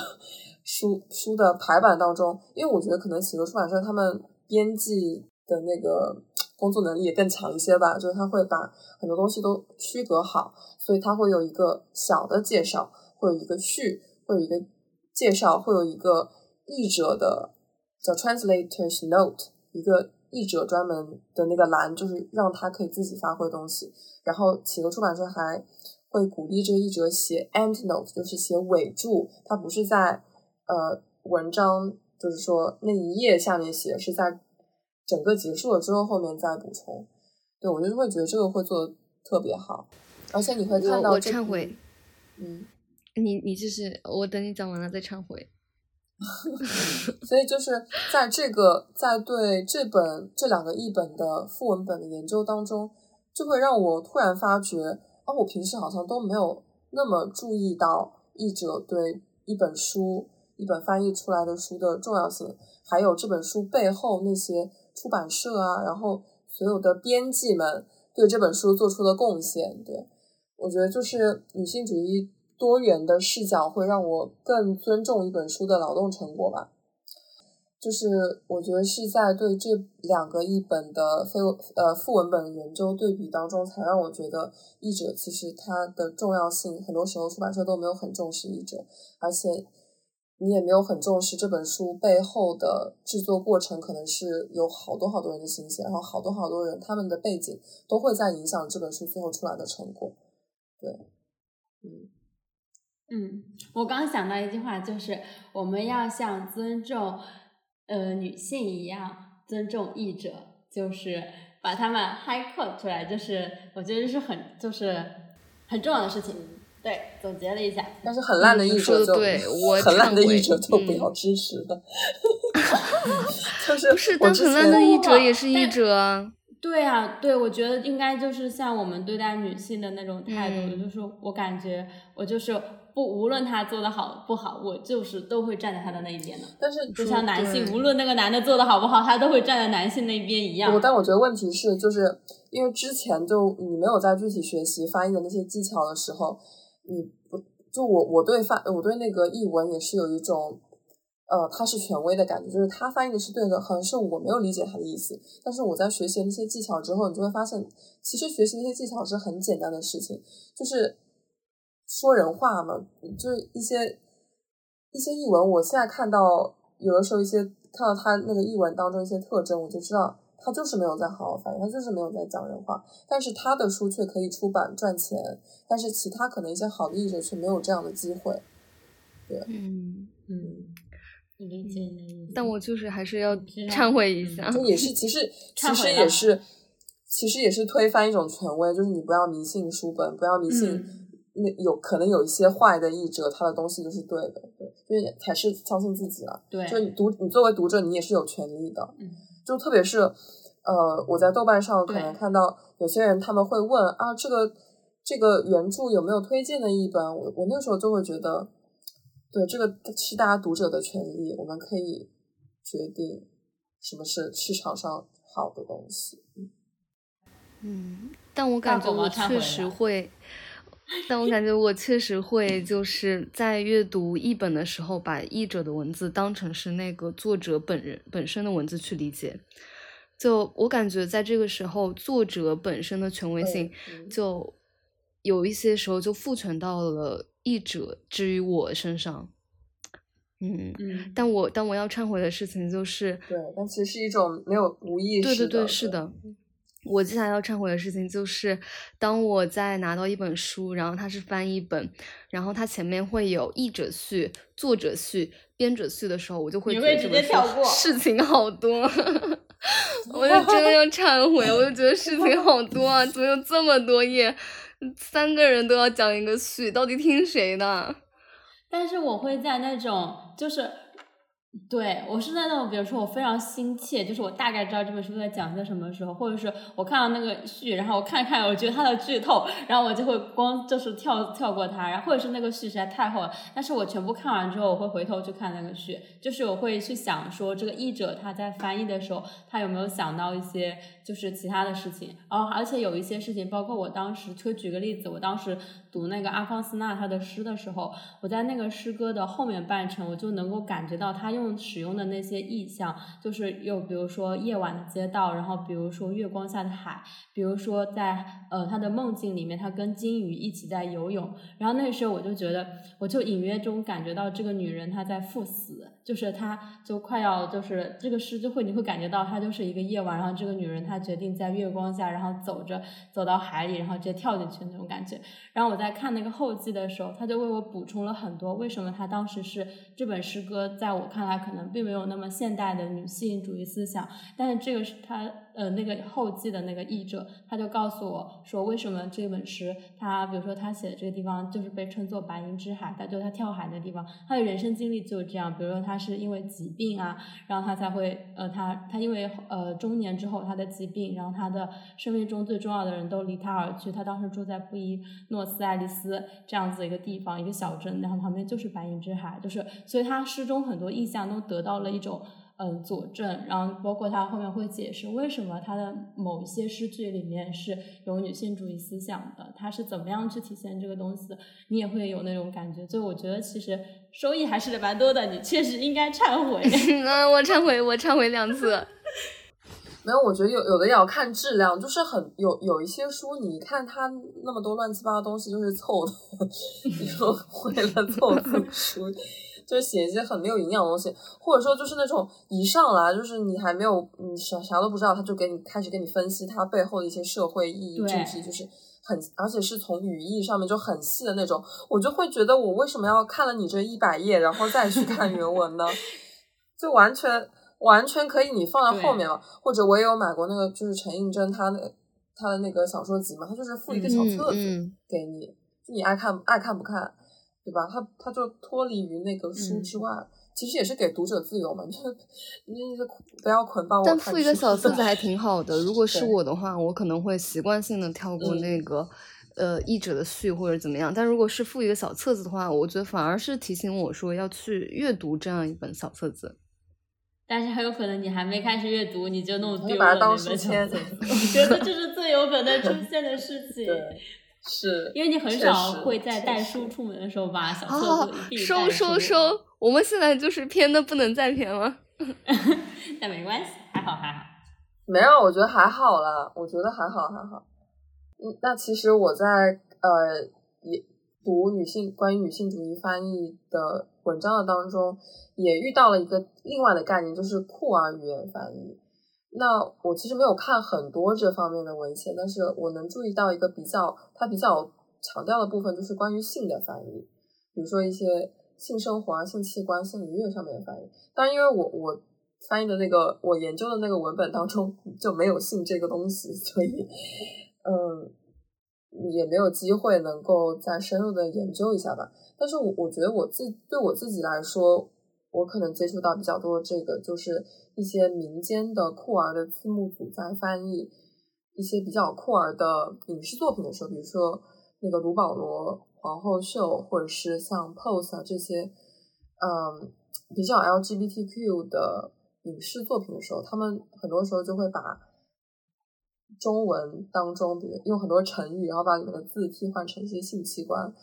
[0.64, 6.24] 书书的排版当中，因为我觉得可能企鹅出版社他们编辑的那个。
[6.56, 8.56] 工作能力也更强一些吧，就是他会把
[8.98, 14.56] 很多东西都区隔好，所以他会有一个小的介绍，会有一个序，会有一个
[15.14, 16.30] 介绍，会有一个
[16.66, 17.52] 译者的
[18.02, 23.94] 叫 translator's note，一个译者专门的那个栏，就是让他可以自己发挥东西。
[24.24, 25.64] 然后企鹅出版社还
[26.10, 30.24] 会鼓励这个译者写 end note，就是写尾注，他不是在
[30.68, 34.40] 呃文章，就是说那一页下面写，是在。
[35.06, 37.06] 整个结束了之后，后面再补充。
[37.60, 38.94] 对我就是会觉得这个会做的
[39.26, 39.86] 特别好，
[40.32, 41.12] 而且你会看到。
[41.12, 41.76] 我忏悔。
[42.38, 42.66] 嗯，
[43.16, 45.50] 你你就是我等你讲完了再忏悔。
[47.28, 47.72] 所以就是
[48.12, 52.90] 在这个在对这本这两个译本的副文本的研究当中，
[53.34, 54.78] 就会让我突然发觉，
[55.26, 62.56] 哦，我平时好像都没有那么注意到译者对一本书、一本翻译出来的书的重要性，
[62.86, 64.72] 还有这本书背后那些。
[64.96, 67.84] 出版社啊，然后所有的编辑们
[68.14, 70.08] 对这本书做出的贡献，对
[70.56, 76.72] 我觉得就是女性主义多元的视角会让我更尊重一本书的劳动成果吧。
[77.80, 79.70] 就是我觉得是在对这
[80.02, 81.40] 两个译本的非
[81.76, 88.86] 呃副文本的研究对比当中，才让我觉得译者其实它的重要性，很多时候出版社都没有很重视译者，
[89.20, 89.66] 而且。
[90.40, 100.12] 你也没有很重视这本书背后的制作过程，可能是有好多好多人的心血，然后好多好多人他们的背景都会在影响这本书最后出来的成果。
[100.78, 101.00] 对，
[101.84, 102.10] 嗯
[103.14, 103.44] 嗯，
[103.74, 105.20] 我刚想到一句话，就是
[105.52, 107.20] 我们要像尊重
[107.86, 109.16] 呃女性一样
[109.48, 110.32] 尊重译者，
[110.74, 111.24] 就是
[111.62, 115.04] 把他们 high quote 出来，就是我觉得这是很就是
[115.68, 116.36] 很重要的事情。
[116.82, 117.86] 对，总结了一下。
[118.04, 121.82] 但是很烂的译者就对我很烂的译者就嗯不要支持的。
[123.68, 126.34] 就是不是，但很烂的译者也是译者啊。
[126.60, 132.62] 对啊，对，我觉得应该就是像我们对待女性的那种态度，嗯就是我感觉我就是
[132.94, 136.46] 不，无论他做的好不好，我就是都会站在他的那一边的。
[136.60, 140.80] 但是就像男性，无论那个男的做的好不好，他都会站在男性那边一样我。
[140.80, 142.20] 但我觉得问题是，就是
[142.52, 146.38] 因为之前就你没有在具体学习翻译的那些技巧的时候，
[146.88, 147.38] 你不
[147.72, 150.60] 就我我对翻我对那个译文也是有一种。
[151.26, 155.20] 呃，他是权威的感觉，就是他翻译的是对的，好像是我没有理解他的意思。
[155.44, 157.66] 但是我在学习那些技巧之后，你就会发现，
[158.04, 160.22] 其实学习那些技巧是很简单的事情，
[160.56, 160.96] 就是
[162.00, 162.84] 说人话嘛，
[163.18, 164.00] 就是一些
[164.92, 172.84] 一些译文，我现在看到有的时候一些看到他那个译文当中一些特征，我就知道他就是没有在好好翻译，他就是没有在讲人话。
[173.08, 175.20] 但是他的书却可以出版赚钱，
[175.68, 178.42] 但是其他可能一些好的译者却没有这样的机会。
[179.28, 180.66] 对嗯，嗯。
[182.34, 184.50] 但我就是还是要忏悔一下。
[184.50, 186.42] 就也是其实其实也是
[187.06, 190.82] 其实也是推翻一种权威，就是你不要迷信书本，不要迷信。
[191.36, 196.44] 嗯那有可能有一些坏的译者，他的东西就是对的，对，就是还是相信自己了。
[196.50, 198.94] 对，就你读，你作为读者，你也是有权利的。
[199.00, 199.10] 嗯
[199.46, 204.50] 就特别是，呃，我在豆瓣上可能看到有些人他们会问啊，这个
[205.04, 207.04] 这个原著有没有推荐的译本？
[207.04, 208.48] 我我那时候就会觉得，
[209.34, 212.10] 对，这个是大家读者的权利，我们可以
[212.64, 213.28] 决定
[213.82, 215.06] 什么是市场上
[215.36, 216.24] 好的东西。
[217.60, 220.10] 嗯，但我感觉我确实会，
[221.10, 229.40] 但我感觉我确实会，就是在阅读译本的时候，把译者的文字当成是那个作者本人本身的文字去理解。
[230.18, 234.54] 就我感觉，在这个时候，作者本身的权威性嗯就
[235.24, 239.30] 有一些时候就赋权到了译者之于我身上。
[240.40, 245.36] 嗯，嗯，但我但我要忏悔的事情就是，对，但其实是一种没有无意识的。
[245.36, 246.12] 对对对，是的。
[246.86, 248.60] 我接下来要忏悔的事情就是，
[249.00, 251.90] 当我在拿到一本书，然后它是翻译本，
[252.30, 257.24] 然后它前面会有译者序、作者序、编者序的时候，我就会觉得
[257.64, 258.82] 事情好多，
[260.14, 264.36] 我就真的要忏悔，我就觉得事情好多啊，怎么有这么多页？
[264.98, 267.96] 三个人都要讲一个序，到底听谁的？
[268.70, 270.70] 但是我会在那种就是。
[271.74, 295.58] 对，我是在那种，比如说我非常心切，就是我大概知道这本书在讲些什么时候，或者是我看到那个序，然后我看看，我觉得它的剧透，然后我就会光就是跳跳过它，然后或者是那个序实在太厚了，但是我全部看完之后，我会回头去看那个序，就是我会去想说这个译者他在翻译的时候，他有没有想到一些就是其他的事情，然后而且有一些事情，包括我当时就举个例子，我当时
[295.92, 307.02] 读那个阿方斯纳他的诗的时候，我在那个诗歌的后面半程，我就能够感觉到他用使用的那些意象，就是又比如说夜晚的街道，然后比如说月光下的海，
[307.34, 312.68] 比如说在呃他的梦境里面，他跟金鱼一起在游泳，然后那时候我就觉得，
[313.00, 325.22] 我就隐约中感觉到这个女人她在赴死，就是她就快要就是这个诗就会你会感觉到她就是一个夜晚，然后这个女人她决定在月光下，然后走着走到海里，然后直接跳进去那种感觉。
[325.54, 362.22] 然后我在看那个后记的时候，他就为我补充了很多为什么他当时是这本诗歌，在我看来可并没有那么现代的女性主义思想，但是这个是他呃那个后记的那个译者，他就告诉我说为什么这本诗他比如说他写的这个地方就是被称作白银之海，他就他跳海的地方，他的人生经历就是这样，比如说他是因为疾病啊，然后他才会呃他他因为呃中年之后他的疾病，然后他的生命中最重要的人都离他而去，他当时住在布宜诺斯艾利斯这样子一个地方一个小镇，然后旁边就是白银之海，就是所以他诗中很多意象都得到了一种。
[362.64, 371.38] 嗯，佐证，然后包括他后面会解释为什么他的某一些诗句里面是有女性主义思想的，他是怎么样去体现这个东西的，
[371.68, 372.88] 你也会有那种感觉。
[372.88, 373.78] 就我觉得其实
[374.14, 376.62] 收益还是蛮多的，你确实应该忏悔。
[377.04, 378.80] 嗯，我忏悔，我忏悔两次。
[380.06, 384.10] 没有，我觉得有有的也要看质量，就是很有有一些书，你看它
[384.44, 386.12] 那么多乱七八糟东西，就是凑的，
[387.00, 387.34] 你说
[387.66, 389.02] 为了凑字书，
[389.74, 398.64] 就是写一些很没有营养的东西，或者说就是那种一上来就是你还没有你啥啥都不知道，他就给你开始给你分析它背后的一些社会意义、对政治，就是
[399.04, 405.86] 很而且是从语义上面就很细的那种，我就会觉得我为什么要看了你这一百页，然后再去看原文呢？
[406.80, 407.50] 就完全。
[407.80, 409.38] 完全可以你放在后面了。
[409.62, 411.80] 或者我也有买过那个，就是陈映真他那
[412.34, 414.58] 他的那个小说集嘛，他就是附一个小册子
[415.06, 415.48] 给你，
[415.86, 417.14] 就你爱看爱看不看，
[417.64, 417.88] 对吧？
[417.92, 420.10] 他他就脱离于那个书之外。
[420.56, 421.98] 其实也是给读者自由嘛， 就
[422.66, 422.96] 你
[423.42, 424.06] 不要捆绑我。
[424.06, 425.80] 但附一个小 册子还挺好的。
[425.80, 429.10] 如果是我的话，我可能会习惯性的跳过那个
[429.56, 431.12] 呃译者的序或者怎么样。
[431.12, 436.58] 但如果是附一个小册子的话，我觉得反而是提醒我说要去阅读这样一本小册子。
[437.48, 440.98] 但是很有可能你还没开始阅读，你就弄丢了那本小册子。
[441.20, 443.88] 我觉得这是最有可能出现的事情。
[444.66, 449.36] 是，因为你很少会在带书出门的时候把小册子一收收收，
[449.78, 451.98] 我们现在就是偏的不能再偏了。
[453.20, 454.40] 但没关系，还好还好。
[455.06, 457.66] 没有，我觉得还好啦，我觉得还好还好。
[458.38, 460.42] 嗯，那其实我在呃
[460.82, 461.04] 也
[461.44, 465.18] 读女性关于女性主义翻译的文章的当中，
[465.56, 468.98] 也遇到了一个另外的概念，就是酷儿语言翻译。
[469.56, 474.90] 那我其实没有看很多这方面的文献，但是我能注意到一个比较，它比较
[475.22, 477.28] 强调的部分就是关于性的翻译，
[477.74, 478.26] 比如说一些
[478.78, 481.10] 性生活啊、性器官、性愉悦上面的翻译。
[481.36, 482.20] 但因为我我
[482.68, 487.08] 翻译的那个我研究的那个文本当中就没有性这个东西， 所以
[487.84, 488.32] 嗯
[489.32, 492.32] 也没有机会能够再深入的研究一下吧。
[492.58, 495.08] 但是我我觉得我自对我自己来说，
[495.54, 497.64] 我可能接触到比较多这个就是。
[497.96, 501.12] 一些民间的酷儿的字幕组在翻译
[501.76, 504.60] 一些比较酷儿的影视作品的时候，比如说
[505.00, 508.92] 那个卢保罗皇后秀，或者是像 Pose 啊这些，
[509.62, 510.12] 嗯，
[510.56, 512.32] 比较 LGBTQ 的
[512.64, 515.00] 影视作品的时候，他们很多时候就会把
[516.60, 521.14] 中文当中，比如用很多成语，然后把里面的字替换成一些性器官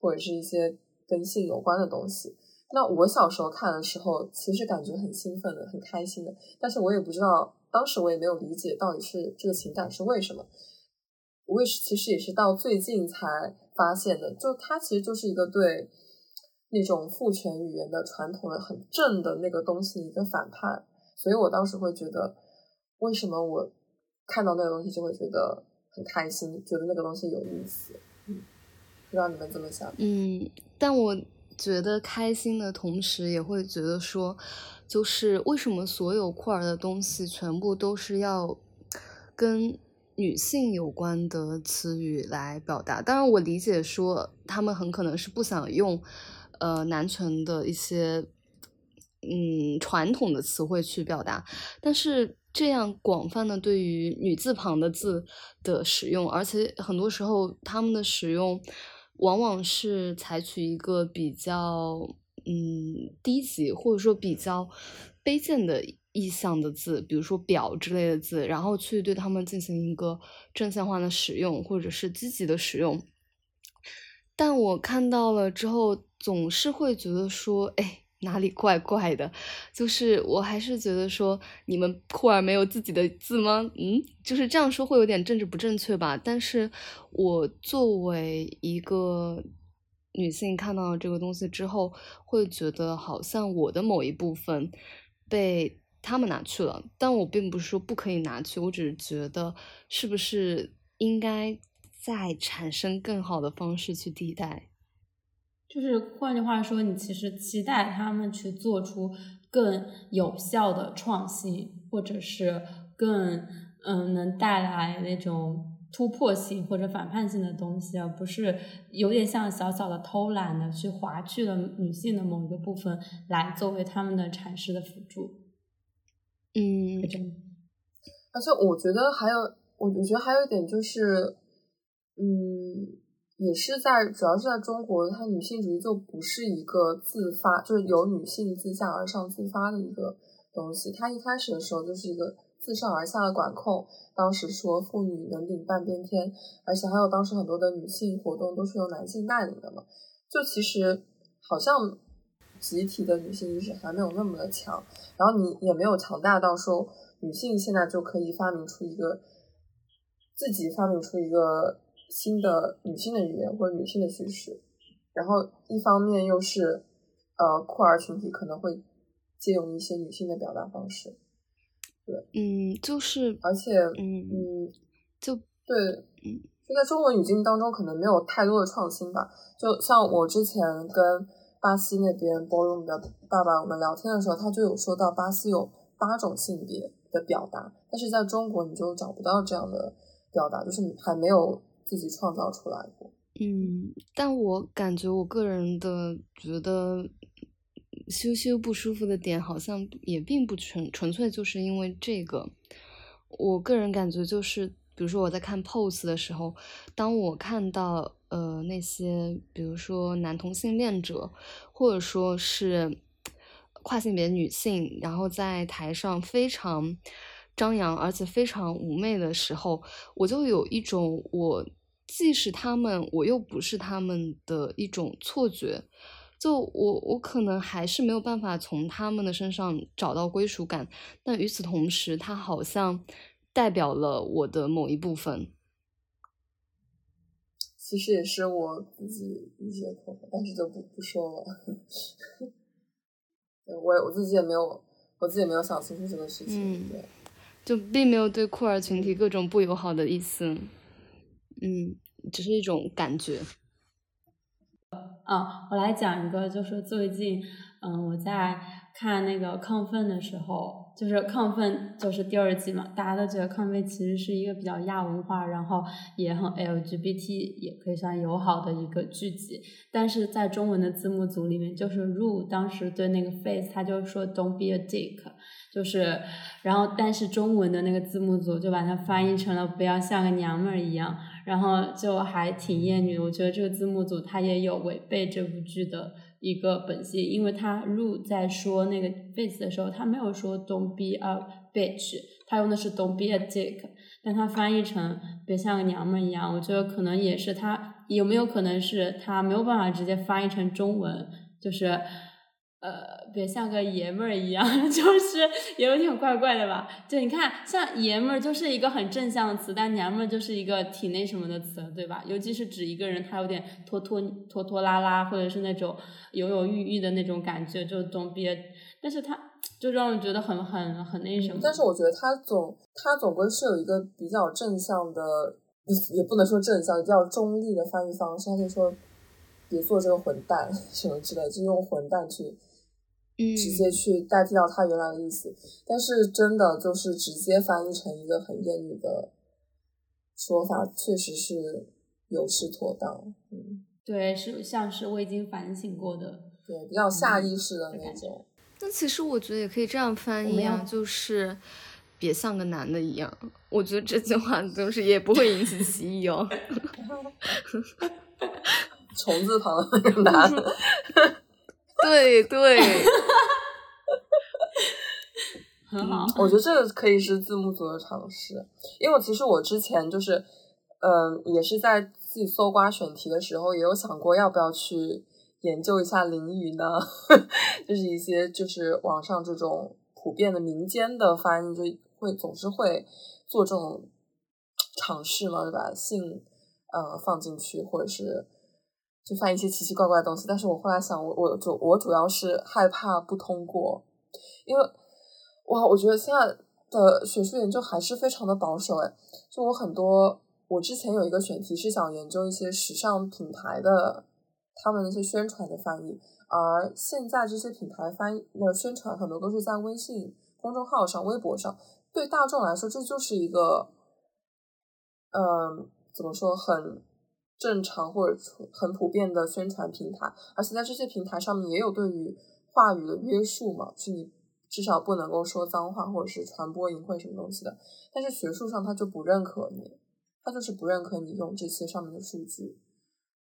[0.00, 0.78] 或者是一些
[1.08, 2.36] 跟性有关的东西。
[2.72, 6.32] 那我小时候看的时候，其实感觉很兴奋的，很开心的。
[6.60, 10.46] 但是我也不知道，当时我也没有理解到底是这个情感是为什么。
[11.46, 13.26] 我也是，其实也是到最近才
[13.74, 14.32] 发现的。
[14.34, 15.90] 就它其实就是一个对
[16.68, 20.84] 那种父权语言的传统的很正的那个东西的一个反叛。
[21.16, 22.36] 所以我当时会觉得，
[23.00, 23.68] 为什么我
[24.28, 25.60] 看到那个东西就会觉得
[25.90, 27.94] 很开心，觉得那个东西有意思。
[28.26, 28.36] 嗯，
[29.10, 29.92] 不知道你们怎么想？
[29.98, 30.48] 嗯，
[30.78, 31.16] 但我。
[31.60, 34.34] 觉得开心的同时，也会觉得说，
[34.88, 38.56] 就是为什么所有酷儿的东西全部都是要
[39.36, 39.78] 跟
[40.14, 43.02] 女性有关的词语来表达？
[43.02, 46.02] 当然，我理解说他们很可能是不想用
[46.60, 48.26] 呃男权的一些
[49.20, 51.44] 嗯传统的词汇去表达，
[51.82, 55.26] 但是这样广泛的对于女字旁的字
[55.62, 58.58] 的使用，而且很多时候他们的使用。
[59.20, 64.68] 往往是采取一个比较嗯低级或者说比较
[65.24, 70.18] 卑贱的意象的字，比如说“表”之类的字，然后去对他们进行一个
[70.52, 73.00] 正向化的使用，或者是积极的使用。
[74.34, 78.04] 但我看到了之后，总是会觉得说，哎。
[78.20, 79.30] 哪里怪怪的？
[79.72, 83.60] 就是我还是觉得说，你们酷儿没有自己的字吗？
[83.76, 86.16] 嗯，就是这样说会有点政治不正确吧。
[86.16, 86.70] 但是
[87.10, 89.42] 我作为一个
[90.12, 91.92] 女性，看到这个东西之后，
[92.24, 94.70] 会觉得好像我的某一部分
[95.28, 96.84] 被他们拿去了。
[96.98, 99.54] 但我并不是说不可以拿去，我只是觉得
[99.88, 101.58] 是不是应该
[101.98, 104.69] 再产生更好的方式去替代。
[105.72, 109.08] 就是换句话说，你其实期待他们去做出
[109.52, 112.60] 更有效的创新，或者是
[112.96, 113.46] 更
[113.84, 118.58] 嗯能带来那种突破性或者反叛性的东西，而不是
[118.90, 122.98] 有点像小小的偷懒的去划去了女性的某一个部分
[123.28, 125.36] 来作为他们的阐释的辅助。
[126.54, 127.00] 嗯，
[128.32, 129.38] 而且我觉得还有，
[129.76, 131.36] 我我觉得还有一点就是，
[132.16, 132.98] 嗯。
[133.40, 140.14] 也是在，主要是在中国，它女性主义就不是一个自发，就是由女性自下而上自发的一个
[140.52, 140.92] 东西。
[140.92, 143.86] 它一开始的时候就是一个自上而下的管控。
[144.14, 146.30] 当时说妇女能顶半边天，
[146.66, 149.84] 而且还有当时很多的女性活动都是由男性带领的嘛。
[150.30, 151.02] 就其实
[151.48, 151.98] 好像
[152.60, 154.84] 集体的女性意识还没有那么的强，
[155.16, 156.86] 然后你也没有强大到说
[157.20, 159.22] 女性现在就可以发明出一个
[160.36, 161.80] 自己发明出一个。
[162.10, 164.60] 新的女性的语言或者女性的叙事，
[165.14, 166.84] 然后一方面又是
[167.38, 168.82] 呃酷儿群体可能会
[169.38, 171.16] 借用一些女性的表达方式，
[172.04, 174.72] 对，嗯，就是而且嗯嗯，
[175.20, 175.76] 就对，
[176.24, 179.30] 嗯，就在中文语境当中可能没有太多的创新吧。
[179.56, 181.26] 就像我之前跟
[181.60, 182.98] 巴西那边 Ballroom 的
[183.28, 189.94] 爸爸我们聊天的时候，他就有说到巴西有八种性别的表达，但是在中国你就找不到这样的
[190.32, 193.10] 表达，就是还没有自己创造出来过。
[193.40, 197.04] 嗯，但我感觉我个人的觉得
[198.06, 202.48] 羞羞不舒服的点，好像也并不纯纯粹就是因为这个。
[203.30, 206.54] 我个人感觉就是，比如说我在看 pose 的时候，
[206.94, 211.32] 当我看到呃那些，比如说男同性恋者，
[211.72, 212.98] 或者说是
[213.72, 216.96] 跨性别女性，然后在台上非常
[217.56, 219.82] 张扬而且非常妩媚的时候，
[220.14, 221.66] 我就有一种我。
[222.12, 225.84] 既是他们，我又不是他们的一种错觉，
[226.40, 230.88] 就我我可能还是没有办法从他们的身上找到归属感，
[231.22, 233.04] 但与此同时，他好像
[233.52, 235.52] 代表了我的某一部分。
[237.76, 241.44] 其实也是我自己一些困惑，但是就不不说了。
[243.66, 244.82] 我我自己也没有，
[245.20, 246.74] 我自己也没有想清楚这个事情。
[246.74, 247.04] 嗯，
[247.64, 250.56] 就并没有对酷儿群体各种不友好的意思。
[251.60, 251.96] 嗯，
[252.32, 253.40] 只是一种感觉。
[255.24, 257.40] 啊，我来讲一个，就是最近，
[257.82, 258.60] 嗯，我在
[258.94, 265.84] 看那个亢奋的时候，就是亢奋就是第二季嘛，大家都觉得亢奋其实是一个比较亚文化，然后
[266.16, 269.62] 也很 LGBT，也可以算友好的一个剧集。
[269.92, 275.22] 但是在中文的字幕组里面，就是 Ru 当时对那个 Face，他就说 Don't be a dick。
[275.72, 276.20] 就是，
[276.62, 281.16] 然后但是中文的那个字幕组就把它翻译成了不要像个娘们儿一样，
[281.50, 283.18] 然后就还挺厌女。
[283.18, 291.40] 我觉得这个字幕组他也有违背这部剧的一个本性，因为他入在说那个 face 的时候，他没有说 don't be a
[291.74, 292.14] bitch，
[292.46, 293.80] 他用的是 don't be a dick，
[294.22, 301.26] 但他翻译成别像个娘们一样，我觉得可能也是他有没有可能是他没有办法直接翻译成中文，
[301.60, 302.00] 就是。
[303.32, 305.38] 对，像个爷们儿一样， 就是
[305.76, 306.88] 也有点怪怪的吧？
[307.08, 312.22] 就你看，像爷们儿就是一个很正向的词，但娘们儿就是一个挺那什么的词，对吧？
[312.26, 315.96] 尤其是指一个人他有点拖拖拖拖拉拉，或者是那种
[316.32, 318.58] 犹犹豫豫的那种感觉，就总别，
[319.00, 319.38] 但是他
[319.78, 321.60] 就让人觉得很很很那什么。
[321.62, 325.22] 但是我觉得他总他总归是有一个比较正向的，
[326.14, 328.92] 也不能说正向，比较中立的翻译方式，他就说
[329.68, 332.56] 别做这个混蛋 什么之类，就用混蛋去。
[333.56, 335.54] 直接去代替掉他原来的意思，
[335.86, 339.30] 但是真的就是直接翻译成一个很厌女的
[340.36, 341.86] 说法，确实是
[342.28, 343.34] 有失妥当。
[343.50, 348.44] 嗯，对，是像是未经反省过的，对，比较下意识的那种。
[348.80, 351.56] 那其实我觉得也可以这样翻译啊，就是
[352.18, 353.30] 别像个男的一样。
[353.68, 356.48] 我觉得这句话就是也不会引起歧义哦。
[359.18, 360.50] 虫字旁的那个男。
[362.02, 362.78] 对对，
[365.90, 366.24] 很好。
[366.40, 368.64] 我觉得这个可以是字幕组的尝试，
[368.98, 370.44] 因为其实我之前就是，
[371.00, 375.24] 嗯，也是在自己搜刮选题的时候，也有想过要不要去
[375.62, 376.84] 研究一下淋雨呢，
[377.86, 383.04] 就是一些就是网上这种普遍的民间的翻译，就会总是会
[383.46, 384.08] 做这种
[384.96, 385.92] 尝试嘛，对吧？
[385.94, 386.42] 性
[386.92, 388.46] 呃放进去，或者是。
[389.22, 394.02] 就翻一些奇奇怪怪的东西，但是我后来想，我我主我主要是害怕不通过，
[394.64, 394.82] 因为
[395.70, 396.56] 哇，我觉得现在
[396.90, 399.16] 的学术研究还是非常的保守哎。
[399.50, 404.24] 就我很多，我之前有一个选题是想研究一些时尚品牌的
[404.74, 411.76] 他们那些宣传的翻译，而现在这些品牌翻译那宣传很多都是在微信公众号上、微博上，
[412.12, 413.88] 对大众来说这就是一个，
[415.32, 417.02] 嗯，怎么说很。
[417.60, 418.34] 正常或者
[418.72, 422.34] 很普遍的宣传平台，而且在这些平台上面也有对于
[422.72, 424.32] 话语的约束嘛，是你
[424.70, 427.76] 至少不能够说脏话或者是传播淫秽什么东西的。
[428.14, 429.98] 但是学术上他就不认可你，
[430.44, 432.78] 他就是不认可你用这些上面的数据，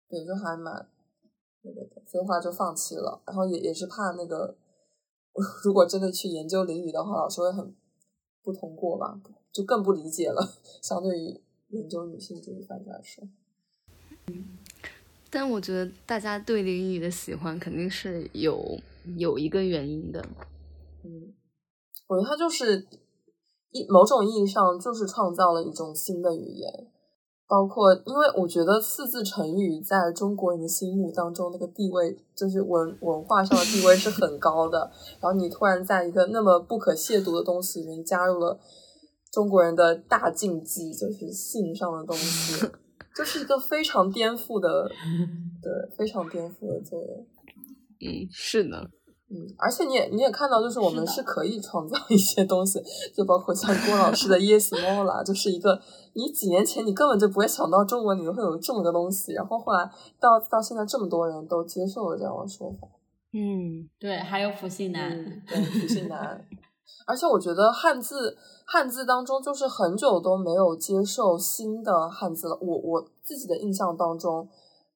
[0.07, 0.87] 对，就还蛮
[1.63, 3.21] 那个的，所以后来就放弃了。
[3.25, 4.55] 然后也也是怕那个，
[5.65, 7.75] 如果真的去研究淋雨的话，老师会很
[8.43, 9.19] 不通过吧，
[9.51, 10.53] 就更不理解了。
[10.81, 13.27] 相对于研究女性主义翻译来说。
[15.31, 18.79] 但我觉得大家对林雨的喜欢肯定是有
[19.17, 20.23] 有一个原因的。
[21.05, 21.33] 嗯，
[22.07, 22.87] 我觉得它就是
[23.71, 26.87] 一某种意义上就是创造了一种新的语言，
[27.47, 34.91] 包括因为我觉得四字成语在中国人的心目当中那个地位，就是文文化上的地位是很高的。
[35.21, 38.59] 然后你突然在一个那么不可亵渎的东西里面加入了
[39.31, 42.65] 中国人的大禁忌，就是性上的东西。
[43.13, 44.89] 这是一个非常颠覆的，
[45.61, 47.27] 对，非常颠覆的作用。
[48.01, 48.89] 嗯，是的。
[49.27, 52.79] 嗯，而且你也你也看到，就是我们是可以创造一些东西，
[53.15, 55.81] 就包括像郭老师的 Yes More 啦，就是一个
[56.13, 59.89] 你几年前你根本就不会想到中文里面会有这么个东西，然后后来
[60.19, 62.87] 到到现在这么多人都接受了这样的说法。
[63.33, 65.09] 嗯，对，还有普信男，
[65.47, 66.45] 对，普信男。
[67.07, 72.57] 而且我觉得汉字汉字当中，就是很久都没有接受新的汉字了。
[72.61, 74.47] 我我自己的印象当中，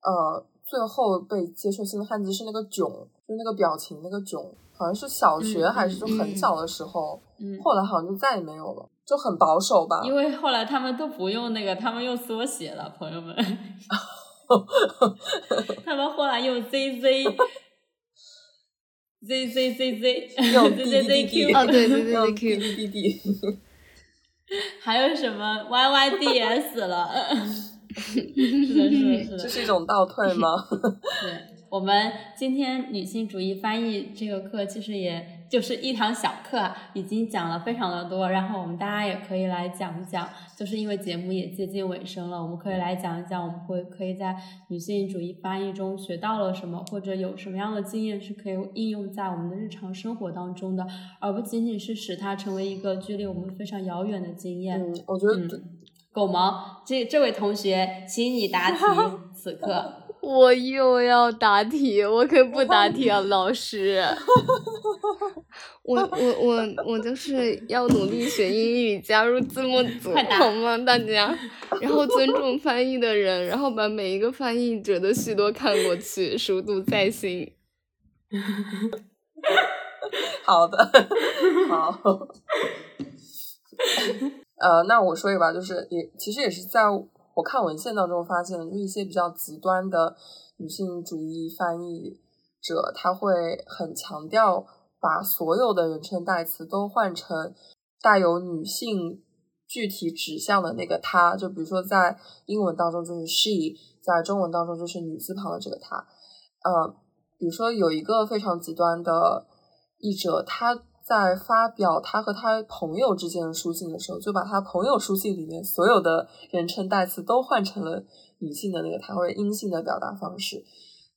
[0.01, 2.87] 呃，最后被接受新的汉字是那个“囧”，
[3.27, 4.39] 就那个表情那个“囧”，
[4.77, 7.19] 好像是小学还是就很小的时候，
[7.63, 10.01] 后来好像就再也没有了，就很保守吧。
[10.05, 13.35] 因为后来他们都不用那个，他们用缩写了，朋友们，
[15.83, 17.35] 他们后来用 ZZ。
[19.21, 23.21] Z Z Z Z，用 Z Z Z Q，哦对对对对 Q D D D，
[24.81, 27.11] 还有什么 Y Y D S 了？
[27.95, 29.37] 是的，是的，是的。
[29.39, 30.47] 这是一种倒退吗？
[31.21, 31.59] 对。
[31.71, 38.27] 我们今天女性主义翻译这个课，其实也就是一堂小课，已经讲了非常的多。
[38.27, 44.35] 然后我们大家也可以来讲一讲，就是因为节目也接近尾声了，我们可以来讲一讲，我们会可以在
[44.69, 50.83] 女性主义翻译中学到了什么，或者有什么样的经验是可以应用在我们的日常生活当中的，
[51.19, 54.81] 而不仅仅是使它成为一个距离我们非常遥远的经验。
[54.81, 55.61] 嗯，我觉得
[56.11, 58.77] 狗毛，这这位同学，请你答题，
[59.35, 59.93] 此刻。
[60.21, 64.03] 我又要答题，我可不答题啊，老师。
[65.83, 71.33] 我我我我就是要努力学英语，加入字幕组，好吗，大家？
[71.81, 77.53] 然后尊重翻译的人，然后把每一个翻译者的序都看过去，熟读在心。
[80.43, 80.91] 好的，
[81.69, 82.27] 好。
[84.59, 86.81] 呃，那我说一个吧，就是也其实也是在。
[87.35, 90.13] 我看文献当中发现，就一些比较极端的
[90.57, 92.19] 女性主义翻译
[92.61, 93.31] 者，他会
[93.65, 94.65] 很强调
[94.99, 97.55] 把所有的人称代词都换成
[98.01, 99.23] 带有女性
[99.65, 103.73] 具体指向的那个她，就比如说在英文当中就是 she，
[104.03, 105.95] 在中文当中就是女字旁的这个她。
[106.65, 106.93] 呃，
[107.37, 109.47] 比如说有一个非常极端的
[109.99, 110.83] 译者，他。
[111.09, 118.05] 在发表他和他朋友之间的书信的时候，就把他朋友书信里面所有的人称代词都换成了
[118.37, 120.63] 女性的那个他或者阴性的表达方式，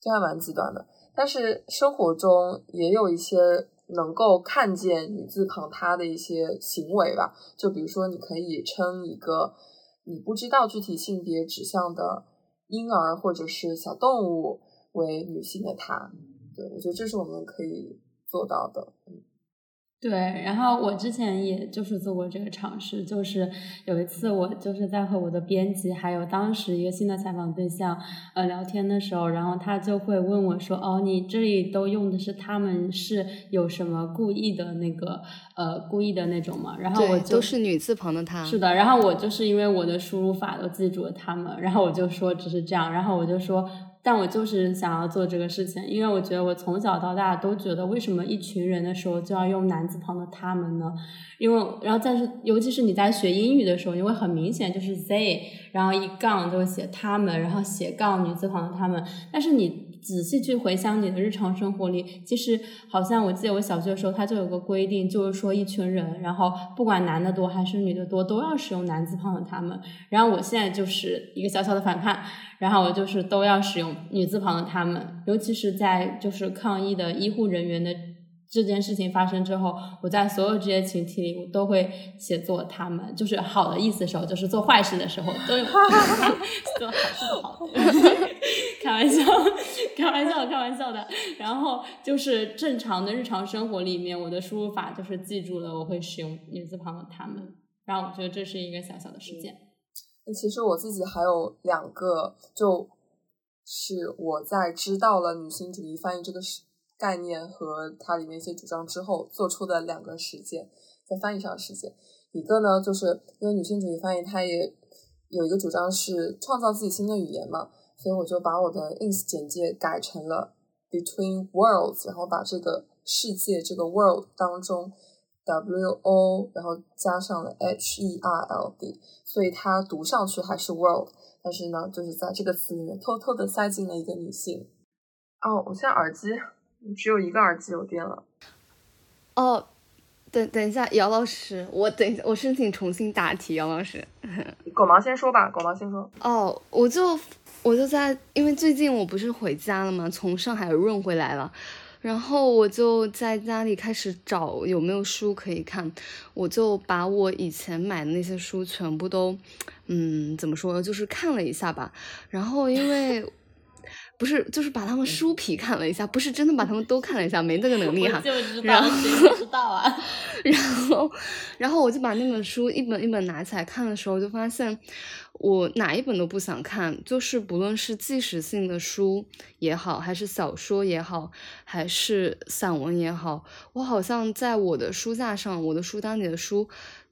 [0.01, 0.87] 就还蛮极端的。
[1.15, 3.37] 但是生活中也有一些
[3.89, 9.53] 能够看见女字旁他的一些行为吧，就比如说你可以称一个
[10.05, 12.25] 你不知道具体性别指向的
[12.69, 14.63] 婴儿或者是小动物
[14.93, 16.11] 为女性的她。
[16.57, 19.21] 对我觉得这是我们可以做到的，嗯。
[20.03, 20.11] 对，
[20.45, 23.49] 然后我之前也就是做过这个尝试，就是
[23.85, 27.97] 有一次我就是在和我的编辑还有当时一个新的采访对象
[28.35, 35.23] 呃聊天的时候，然后他就会问我说：“哦，你这里都用的是他们是有什么故意的那个
[35.55, 38.45] 呃故意的那种吗？”然后我都是女字旁的他。
[38.45, 43.71] 是的，然后我就是因为我的输入法都记住了他们，然后我就说只是这样，然后我就说。
[44.05, 50.93] 但我就是想要做这个事情，因为我觉得我从小到大都觉得，为什么一群人的时候就要用男字旁的他们呢？
[51.39, 59.05] 因为，然后但是，尤其是你在学英语的时候，你会很明显就是 they，然后一杠就写他们，然后斜杠女字旁的他们。
[59.31, 69.81] 但是你仔细去回想你的日常生活里，其实好像我记得我小学的时候，它就有个规定，就是说一群人，然后不管男的多还是女的多，都要使用男字旁的他们。
[70.09, 72.23] 然后我现在就是一个小小的反叛。
[72.59, 77.93] 然后我就是都要使用女字旁的他们，尤其是在就是抗疫的医护人员的
[78.53, 85.65] 这件事情发生之后，我在所有这些群体里，我都会写作他们，就是好的意思的时候，就是做坏事的时候都有
[86.79, 87.67] 做好事不好，
[88.85, 89.25] 开玩笑，
[89.97, 91.09] 开玩笑，开玩笑的。
[91.39, 97.55] 然后就是正常的日常生活里面，我的输入法就是记住了我会使用女字旁的他们，
[97.87, 99.57] 然后我觉得这是一个小小的事件。
[100.27, 102.91] 那其实我自己还有两个，就
[103.65, 106.39] 是我在知道了女性主义翻译这个
[107.03, 110.71] 概念和它里面一些主张之后做出的两个实践，
[111.05, 111.93] 在翻译上的实践。
[112.31, 114.73] 一个呢，就是因为女性主义翻译它也
[115.31, 120.55] 有一个主张是创造自己新的语言嘛，所以我就把我的 ins 简介改成了
[120.89, 124.93] between worlds，然后把这个世界这个 world 当中。
[125.45, 131.09] W O，然后加上了 H E R L D，所以它读上去还是 world，
[131.43, 134.71] 但是呢，就是在这个词里面偷偷的塞进了一个女性。
[135.41, 136.29] 哦，我现在耳机
[136.97, 138.23] 只有一个耳机有电了。
[139.35, 139.67] 哦，
[140.31, 144.07] 等等一下，姚老师，我等一下，我申请重新答题，姚老师。
[144.75, 146.11] 狗毛先说吧，狗毛先说。
[146.21, 147.19] 哦，我就
[147.63, 150.09] 我就在，因为最近我不是回家了吗？
[150.11, 151.53] 从上海润回来了。
[152.01, 155.89] 然后我就在家里开始找有没有书可以看，
[156.35, 159.39] 我就把我以前买的那些书全部都，
[159.87, 161.93] 嗯，怎么说呢，就是看了一下吧。
[162.29, 163.25] 然后因为
[164.23, 168.21] 不是，就是把他们书皮看了一下，不是真的把他们都看了一下，没那个能力哈。
[168.23, 169.93] 就知道， 谁知道啊？
[170.45, 171.11] 然后，
[171.59, 174.79] 然后我就把那本书一本一本拿起来看的时候，就发现
[175.33, 179.27] 我哪一本都不想看，就是不论是纪实性的书
[179.59, 181.33] 也好，还是小说也好，
[181.65, 186.69] 还是散文也好，我好像在我的书架上，我的书单里的书，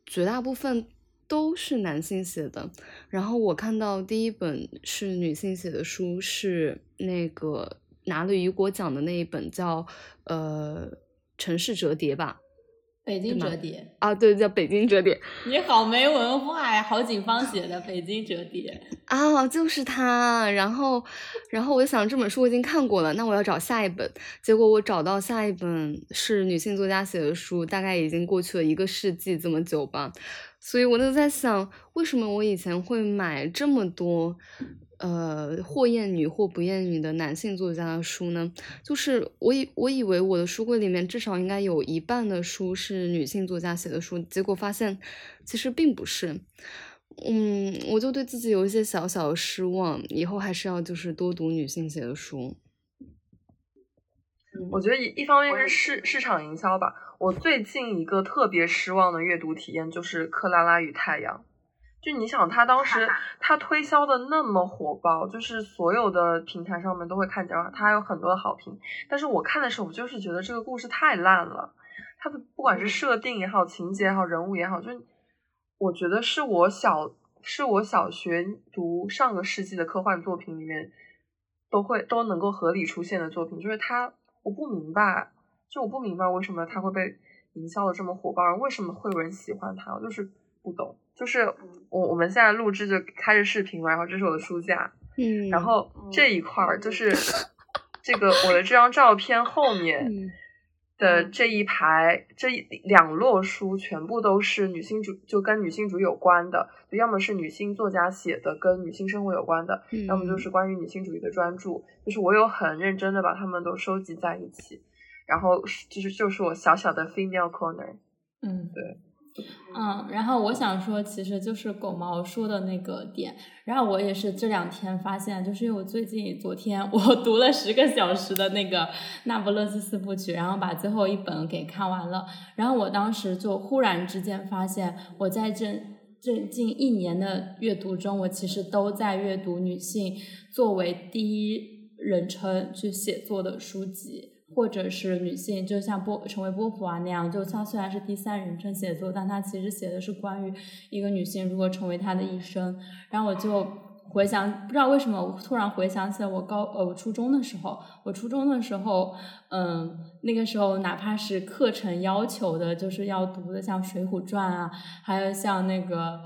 [0.06, 0.86] 绝大部分。
[1.31, 2.69] 都是男性写的，
[3.09, 9.86] 然后我看到第一本是女性写的书，是那个拿了雨果奖的那一本，叫
[10.24, 10.90] 呃
[11.39, 12.40] 《城市折叠》吧，
[13.05, 15.20] 北京折叠啊，对，叫北京折叠。
[15.47, 20.51] 你好没文化呀，郝景芳写的《北京折叠》 啊，就是他。
[20.51, 21.05] 然后，
[21.51, 24.11] 然后我就想这本书我已经看过了，那我要找下一本。
[24.43, 30.12] 结果我找到下一本是女性作家写的书，大概已经过去了一个世纪这么久吧。
[30.60, 34.36] 所以我就在想，为什么我以前会买这么多，
[34.98, 38.52] 呃，或厌女或不厌女的男性作家的书呢？
[38.84, 44.98] 就是我以我以为我的书柜里面至少应该有一半的书是女性作家写的书，结果发现
[45.44, 46.38] 其实并不是。
[47.26, 52.56] 嗯，我就对自己有一些小小的失望，以后还是要就是多读女性写的书。
[54.70, 56.94] 我觉得一一方面是市市场营销吧。
[57.18, 61.36] 我最近一个特别失望的阅读体验就是《克拉拉与太阳》。
[62.02, 63.06] 就你想，他当时
[63.40, 68.78] 他推销的那么火爆，就是所有的平台上面都会看见，他还有很多的好评。
[69.08, 71.74] 但是我看的时候，我就是觉得这个故事太烂了。
[72.18, 74.90] 他的不管是设定也好，情节也好，人物也好，就
[75.76, 77.12] 我觉得是我小
[77.42, 80.90] 是我小学读上个世纪的科幻作品里面
[81.70, 83.60] 都会都能够合理出现的作品。
[83.60, 85.30] 就是他，我不明白。
[85.68, 87.16] 就我不明白为什么他会被
[87.52, 90.28] 营销的这么火爆，为什么会有人喜欢他，我就是
[90.62, 90.96] 不懂。
[91.14, 91.54] 就是
[91.88, 97.12] 我我们现在录制就开着视频嘛，然后这是我的书架，嗯，然后这一块儿就是
[98.02, 100.10] 这个我的这张照片后面。
[101.01, 102.48] 的这一排这
[102.85, 111.70] 两摞书全部都是女性主，就跟女性主义有关的，就要么是女性作家写的跟女性生活有关的，要么就是关于女性主义的专著。
[112.05, 114.82] 就是我有很认真的把它们都收集在一起，
[115.27, 117.97] 然后就是就是我小小的 female corner。
[118.43, 119.01] 嗯，对。
[119.74, 123.34] 嗯，然后我想说，其实就是狗毛说的那个点。
[123.64, 128.78] 然后我也是这两天发现，就是因为我最近昨天 我读了十个小时的那个
[129.24, 132.26] 《那不勒斯四部曲》，然后把最后一本给看完了。
[132.56, 135.80] 然后我当时就忽然之间发现，我在这
[136.20, 140.16] 这近一年的阅读中，我其实都在阅读女性
[140.52, 144.30] 作为第一人称去写作的书籍。
[144.55, 150.52] 或者是女性，就像波成为波普啊那样，就她虽然是第三人称写作，但她其实写的是关于
[150.90, 152.78] 一个女性如何成为她的一生。
[153.10, 153.66] 然后我就
[154.09, 159.14] 回想，不知道为什么，我突然回想起了我高呃我初中的时候，我初中的时候，
[159.51, 164.70] 嗯，那个时候哪怕是课程要求的，就是要读的像《水浒传》啊，
[165.02, 166.20] 还有像那个。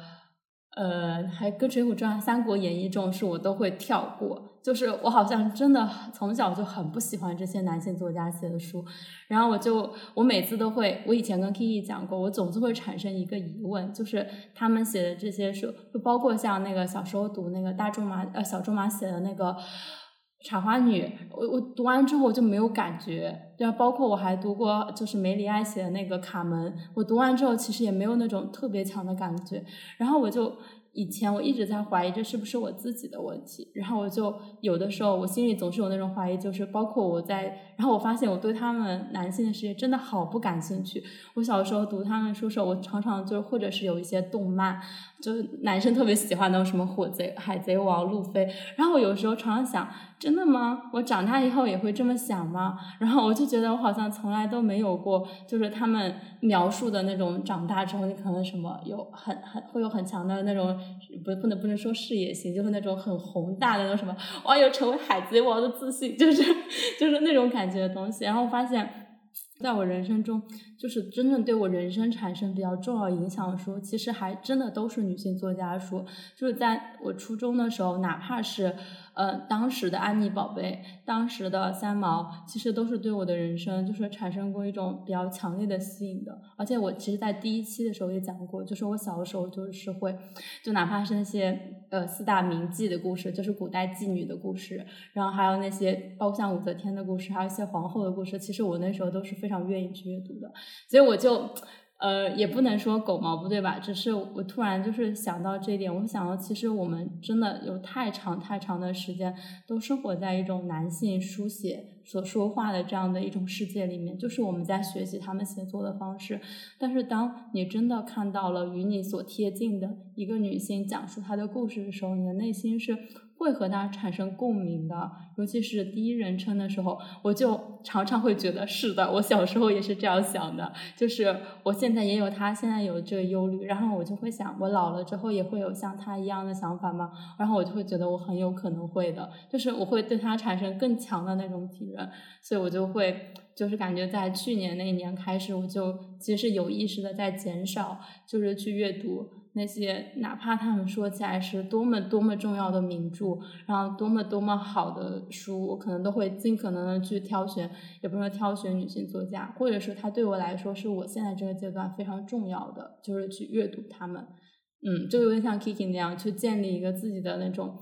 [0.77, 8.83] 呃，还跟《水浒传》《三国演义》这种书我都会跳过，就是我好像真的从小就很不喜欢这些男性作家写的书，
[9.29, 19.55] 然后我就我每次都会，我以前跟 Kiki 讲过，我总是会产生一个疑问，就是他们写的这些书，就包括像那个小时候读那个大仲马呃小仲马写的那个。
[20.47, 29.65] 茶花女，我我读完之后就没有感觉，对啊，包括我还读过就是梅里埃写的那个卡门，我读完之后其实也没有那种特别强的感觉，
[29.97, 30.53] 然后我就。
[30.95, 41.03] 以前我一直在怀疑这是不是我自己的问题，然后我就有的时候我心里总是有那种怀疑，就是包括我在，然后我发现我对他们男性的世界真的好不感兴趣。
[41.35, 44.81] 我小时候读他们书时候，我常常就或者是有一些动漫，
[45.21, 50.91] 就是男生特别喜欢那种什么火贼、海贼王、路飞，然后我有时候常常想，真的吗？
[50.93, 52.79] 我长大以后也会这么想吗？
[53.01, 60.79] 然后我就觉得我好像从来都没有过，就是他们描述的那种长大之后你可能什么有很很会有很强的那种。
[61.25, 66.43] 不不能不能说事业心，就是那种很宏大的那种什么，我有成为海贼王的自信，就是
[66.99, 68.25] 就是那种感觉的东西。
[68.25, 68.89] 然后发现，
[69.61, 70.43] 在我人生中，
[70.85, 76.05] 就是真正对我人生产生比较重要影响的书，其实还真的都是女性作家书。
[76.37, 78.77] 就是在我初中的时候，哪怕是
[79.15, 86.39] 呃，当时的安妮宝贝，当时的三毛，其实都是对我的人生就是产生过一种比较强烈的吸引的。
[86.59, 90.15] 而且我其实，在第一期的时候也讲过，就是我小的时候就是会，
[90.63, 91.59] 就哪怕是那些
[91.89, 94.85] 呃四大名妓的故事，就是古代妓女的故事，
[95.15, 100.53] 然后还有那些包括像武则天的故事，还有一些皇后的故事，其实我那时候都是非常愿意去阅读的。
[100.89, 101.51] 所以我就。
[101.97, 103.79] 呃，也不能说狗毛不对吧？
[103.79, 109.35] 只是我突然就是想到这一点，我想到其实我们真的有太长太长的时间
[109.67, 116.39] 都生活在一种男性书写所说话的这样的一种世界里面，就是我们在学习他们写作的方式。
[116.79, 122.99] 但是当你真的看到了与你所贴近的一个女性讲述她的故事的时候，你的内心是。
[123.45, 129.13] 会和他产生共鸣的，尤其是第一人称的时候，我就常常会觉得是的。
[129.13, 137.13] 我小时候也是这样想的，就是我现在也有他现在有这个忧虑，然后我就会想，我老了之后也会有像他一样的想法吗？
[137.39, 142.09] 然后我就会觉得我很有可能会的，就是我会对他产生更强的那种体认，
[142.41, 149.44] 所以我就会就是感觉在去年那一年开始，我就其实有意识的在减少，就是去阅读。
[149.57, 157.71] 那些哪怕他们说起来是多么多么重要的名著，然后多么多么好的书，我可能都会尽可能的去挑选，
[158.03, 164.27] 也不是说挑选女性作家，或者是他对我来说是我现在这个阶段非常重要的，就是去阅读他们。
[164.83, 167.79] 嗯，就有点像 Kiki 那样，去建立一个自己的那种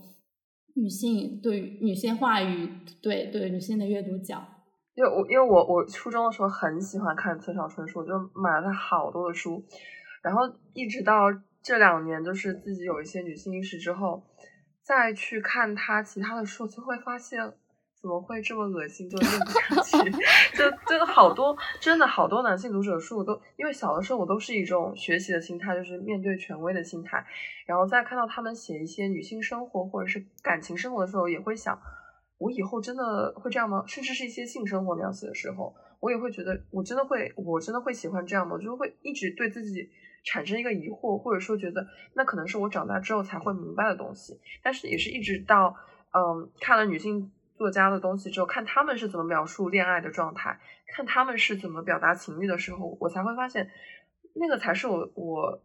[0.74, 2.69] 女性对女性话语，
[3.01, 4.47] 对对女性的阅读角。
[4.94, 9.65] 因为我因为我我初中的时候很喜欢看村上春树，就买了他好多的书，
[10.23, 10.43] 然后
[10.74, 11.15] 一直到。
[11.62, 14.22] 这两年就是自己有一些女性意识之后，
[14.82, 17.40] 再去看他其他的书，就会发现
[17.94, 20.10] 怎么会这么恶心，就念不下去。
[20.59, 27.24] 就真的好多，真的好多男性读者书都，因为小的时候我都是一种学习的心态，就是面对权威的心态。
[27.64, 31.80] 然后再看到他们写一些女性生活或者是感情生活的时候，也会想，
[32.39, 33.84] 我以后真的会这样吗？
[33.86, 38.59] 甚至是一些性生活描写的时候，我也会觉得，我真的会，我真的会喜欢这样吗？
[38.59, 39.89] 就会一直对自己。
[40.24, 45.77] 产生一个疑惑，或者说觉得那可能是我长大之后才会明白的东西，但是也是一直到
[46.12, 50.61] 嗯看了女性作家的东西之后，看他们是怎么描述恋爱的状态，
[50.94, 53.70] 看他们是怎么表达情欲的时候，我才会发现
[54.35, 55.62] 那个才是我我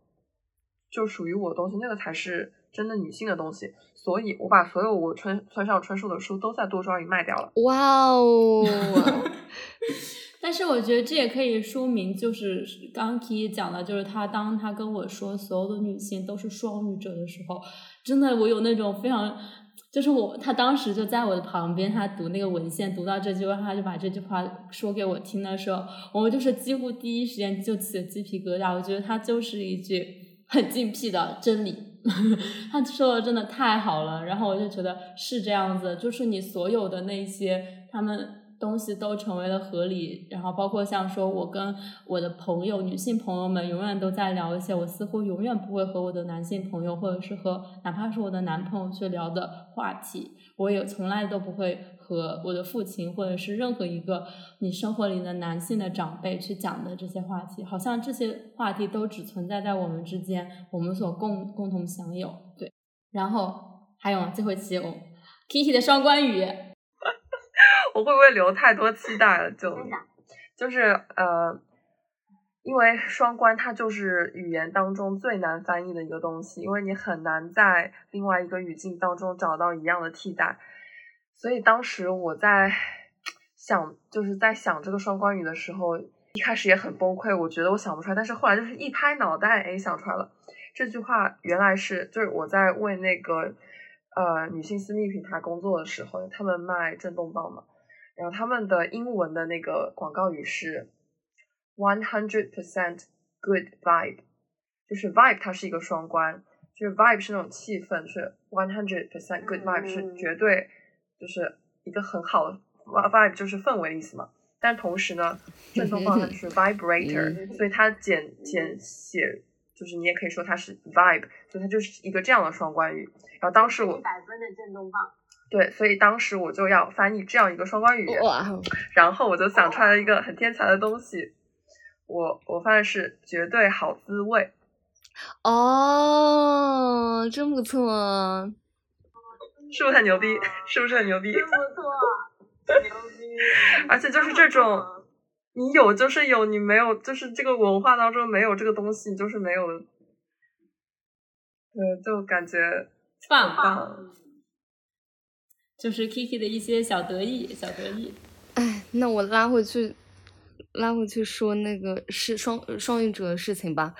[0.90, 3.74] 就属于我的东西，那个才是真的女性的东西。
[3.94, 7.52] 所以我把所有我村村上春树的书都在多抓鱼卖掉了。
[7.66, 7.76] 哇
[8.08, 8.64] 哦！
[10.48, 17.60] 但是我觉得这也可以说明，就是刚 K 讲的，就是他当他跟我说所有的女性都是双语者的时候，
[18.06, 19.38] 真的我有那种非常，
[19.92, 24.42] 就是我他当时就在我的旁边，他读那个文献，读到这句话，他就把这句话
[24.72, 25.84] 说给我听的时候，
[26.14, 28.74] 我们就是几乎第一时间就起了鸡皮疙瘩。
[28.74, 30.16] 我觉得他就是一句
[30.48, 31.76] 很精辟的真理，
[32.72, 34.24] 他说的真的太好了。
[34.24, 38.44] 然后我就觉得是这样子，就是你所有的那些他们。
[38.60, 41.76] 东西都成为了合理，然后包括像说，我跟
[42.08, 50.32] 我的朋友、女性朋友们永远都在聊一些我似乎永远不会和我的男性朋友，或者是和哪怕是我的男朋友去聊的话题。
[50.58, 54.26] 我也从来都不会和我的父亲，或者是任何一个
[54.60, 57.64] 你生活里的男性的长辈去讲的这些话题。
[57.64, 62.34] 好像这些话题都只存在在我们之间，我们所共共同享有。
[62.58, 62.74] 对，
[63.12, 63.54] 然后
[64.00, 64.94] 还有最后一期我
[65.48, 66.44] Kiki 的双关语。
[67.98, 69.52] 我会不会留太多期待了？
[69.54, 69.76] 就
[70.56, 70.82] 就是
[71.16, 71.60] 呃，
[72.62, 80.60] 因为双关它就是语言当中最难翻译的一个东西，因为你很难在另外一个语境当中找到一样的替代。
[81.36, 82.72] 所以当时我在
[83.56, 85.98] 想，就是在想这个双关语的时候，
[86.34, 88.16] 一开始也很崩溃，我觉得我想不出来。
[88.16, 90.32] 但是后来就是一拍脑袋，哎，想出来了。
[90.76, 93.56] 这句话原来是就是我在为那个
[94.16, 97.64] 呃女性私密品牌工作的时候，他们卖震动棒嘛。
[98.18, 100.90] 然后他们的英文的那个广告语是
[101.76, 103.04] one hundred percent
[103.40, 104.18] good vibe，
[104.90, 106.44] 就是 vibe 它是一个双关，
[106.76, 110.68] 就是 vibe 是那种气氛，是 one hundred percent good vibe 是绝对
[111.20, 114.32] 就是一个很好的 vibe 就是氛围的意思嘛。
[114.60, 115.40] 但同时呢，
[115.76, 119.44] 振动棒它是 vibrator，所以它简简写
[119.76, 123.08] 就是你也可以说它是 vibe，所以它就是一个这样的双关语。
[123.40, 125.14] 然后当时我一百分的震动棒。
[125.50, 128.08] 对，所以当时我就要翻译这样一个双关语，
[128.94, 131.34] 然后我就想出来了一个很天才的东西，
[132.06, 134.52] 我我发现是绝对好滋味。
[135.44, 138.52] 哦，真不错，
[139.72, 140.38] 是不是很牛逼？
[140.66, 141.32] 是不是很牛逼？
[141.32, 141.84] 真不错，
[142.68, 143.26] 牛逼！
[143.90, 144.86] 而且就是这种，
[145.54, 149.80] 你有就是有，你没有就是这个文化当中没有这个东西，你就是没有。
[151.74, 152.90] 对，就感觉
[153.30, 154.14] 棒棒。
[155.78, 158.14] 就是 Kiki 的一些小得意，小得意。
[158.56, 159.96] 哎，那我拉回去，
[160.74, 163.94] 拉回去说那个是双双鱼者的事情吧。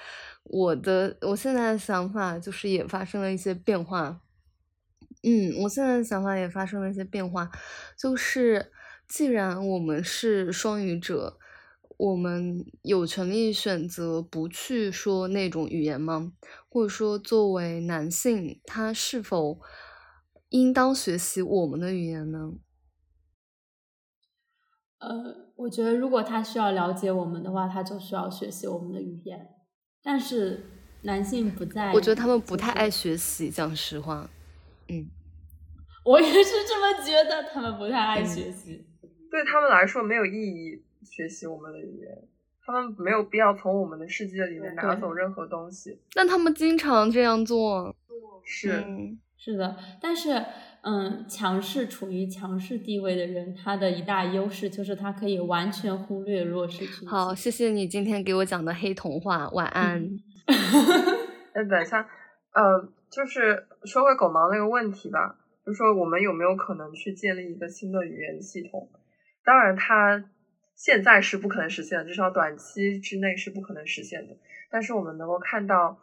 [0.44, 4.22] 我的我现在的想法就是也发生了一些变化。
[5.24, 7.52] 嗯，我现在的想法也发生了一些变化，
[7.98, 8.72] 就是
[9.08, 11.38] 既然我们是双语者，
[11.98, 16.32] 我们有权利选择不去说那种语言吗？
[16.70, 19.60] 或者说，作为男性，他是否
[20.50, 22.54] 应当学习我们的语言呢？
[25.00, 29.48] 呃，我觉得如果他需要了解我们的话，他就需要学习我们的语言。
[30.02, 30.64] 但是
[31.04, 34.30] 男性不在，我觉得他们不太爱学习，讲实话。
[34.88, 35.10] 嗯，
[36.06, 38.88] 我也是这么觉得，他们不太爱学习，
[39.30, 42.28] 对他们来说没有意义学习我们的语言，
[42.66, 46.02] 他们没有必要从我们的世界里面拿走任何东西。
[46.14, 47.94] 但他们经常这样做，
[48.44, 48.84] 是
[49.38, 49.78] 是的。
[50.02, 50.44] 但是，
[50.82, 57.08] 嗯，强势处于强势地位的人，他的一大优势就是他可以完全忽略弱势群体。
[57.08, 60.08] 好，谢谢你今天给我讲的黑童话，晚安。
[61.54, 62.08] 哎，等一下，
[62.54, 62.94] 呃。
[63.10, 68.90] 就是说回狗毛那个问题吧，就说我们有没有可能去建立一个新的语言系统？
[69.46, 70.26] 当然，它
[70.76, 74.36] 现在是不可能实现的，至少短期之内是不可能实现的。
[74.70, 75.98] 但是我们能够看到，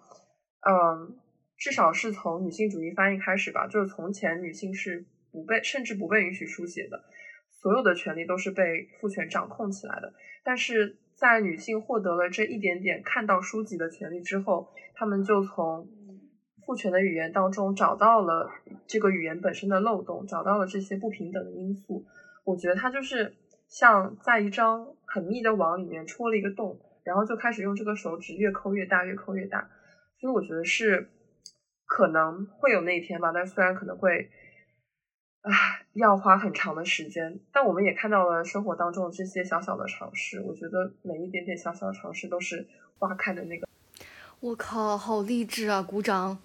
[0.67, 1.15] 嗯，
[1.57, 7.05] 至少是从女性主义翻译开始吧，就是从前女性是不被甚至不被允许书写的，
[7.49, 10.13] 所有的权利都是被父权掌控起来的。
[10.43, 15.89] 但是在女性获得了这一点点看到书籍的权利之后，她们就从
[16.67, 18.51] 父权的语言当中找到了
[18.87, 22.05] 这个语言本身的漏洞，找到了这些不平等的因素。
[22.45, 23.35] 我觉得它就是
[23.69, 29.71] 像在一张很密的网里面戳了一个洞，然后就开始用这个手指越抠越大，越抠越大。
[30.21, 31.09] 所以我觉得是
[31.95, 34.29] 可能会有那一天吧，但虽然可能会
[35.43, 35.53] 啊
[35.93, 40.41] 要花很长的时间，但我们也看到了生活当中这些小小的尝试。
[40.41, 42.67] 我觉得每一点点小小的尝试都是
[42.99, 43.69] 花开的那个。
[44.41, 45.81] 我靠，好励志啊！
[45.81, 46.37] 鼓掌。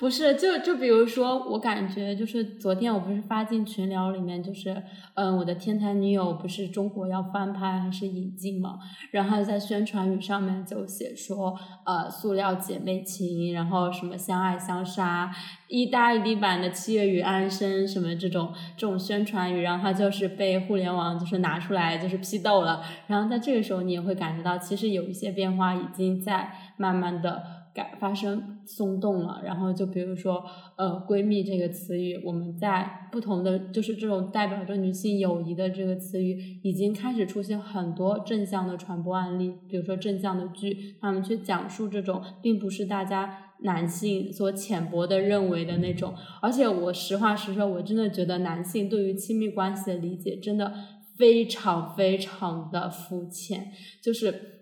[0.00, 4.82] 不是，就就比如说，我感觉就是昨天我不是发进群聊里面，就是
[5.12, 8.78] 嗯，我的天才女友不是中国要翻拍还是引进嘛？
[9.10, 11.54] 然后在宣传语上面就写说，
[11.84, 15.30] 呃，塑料姐妹情，然后什么相爱相杀，
[15.68, 22.82] 一大一版的七月与安生什么这种这种宣传语，然后它就是被互联网就是拿出来就是批斗了。
[23.06, 27.59] 然后在这个时候，你也会感觉到，其实有一些变化已经在慢慢的。
[27.72, 30.44] 改发生松动了，然后就比如说，
[30.76, 50.72] 呃，闺蜜这个词语，我们在不同的就是这种代表着女性友谊的这个词语，已经开始出现很多正向的传播案例，比如说正向的剧，他们去讲述这种，并不是大家男性所浅薄的认为的那种，而且我实话实说，我真的觉得男性对于亲密关系的理解真的
[51.16, 53.70] 非常非常的肤浅，
[54.02, 54.59] 就是。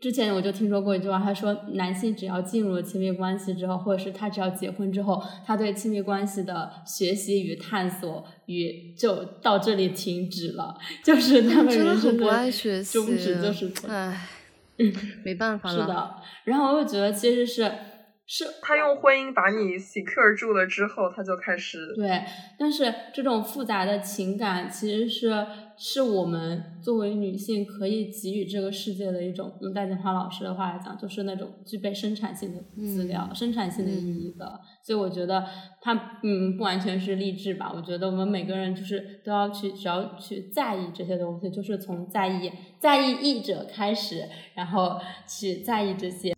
[0.00, 12.52] 之前我就听说过一句话，他说男性只要进入了亲密关系之后，或者是他只要结婚之后，他对亲密关系的学习与探索与就到这里停止了， 就是他们人生的
[12.82, 14.26] 终止就是，唉，
[15.22, 15.82] 没办法了。
[15.82, 16.14] 是的，
[16.44, 17.70] 然后我又觉得其实是。
[18.32, 22.22] 是他用婚姻把你 secure 住了之后，他就开始对。
[22.56, 25.44] 但是这种复杂的情感，其实是
[25.76, 34.60] 是我们作为女性可以给予这个世界的一种，用戴锦华老师的话来讲，就是那种具备生产性的资料、生产性的意义的。
[34.80, 35.44] 所以我觉得
[35.80, 37.72] 他嗯不完全是励志吧。
[37.74, 46.32] 我觉得我们每个人就是都要去，只要去在意这些东西，就是从在意在意译者开始，然后去在意这些。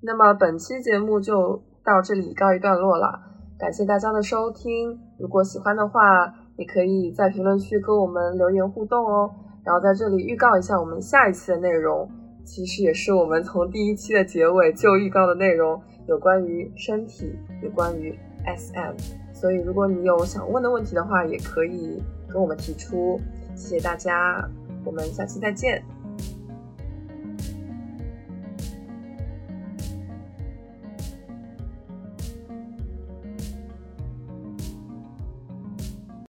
[0.00, 3.20] 那么本期节目就到这里告一段落了，
[3.58, 4.96] 感谢大家的收听。
[5.18, 9.28] 如果喜欢的话，也可以在评论区跟我们留言互动哦。
[9.64, 12.08] 然后在这里预告一下我们下一期的内容，
[12.44, 18.16] 其实也是我们从第一期的结尾就预告的内容，有关于身体，有关于
[18.46, 18.94] SM。
[19.32, 22.00] 所以如果你有想问的问题的话，也可以
[22.32, 23.18] 跟我们提出。
[23.56, 24.48] 谢谢大家，
[24.84, 25.82] 我们下期再见。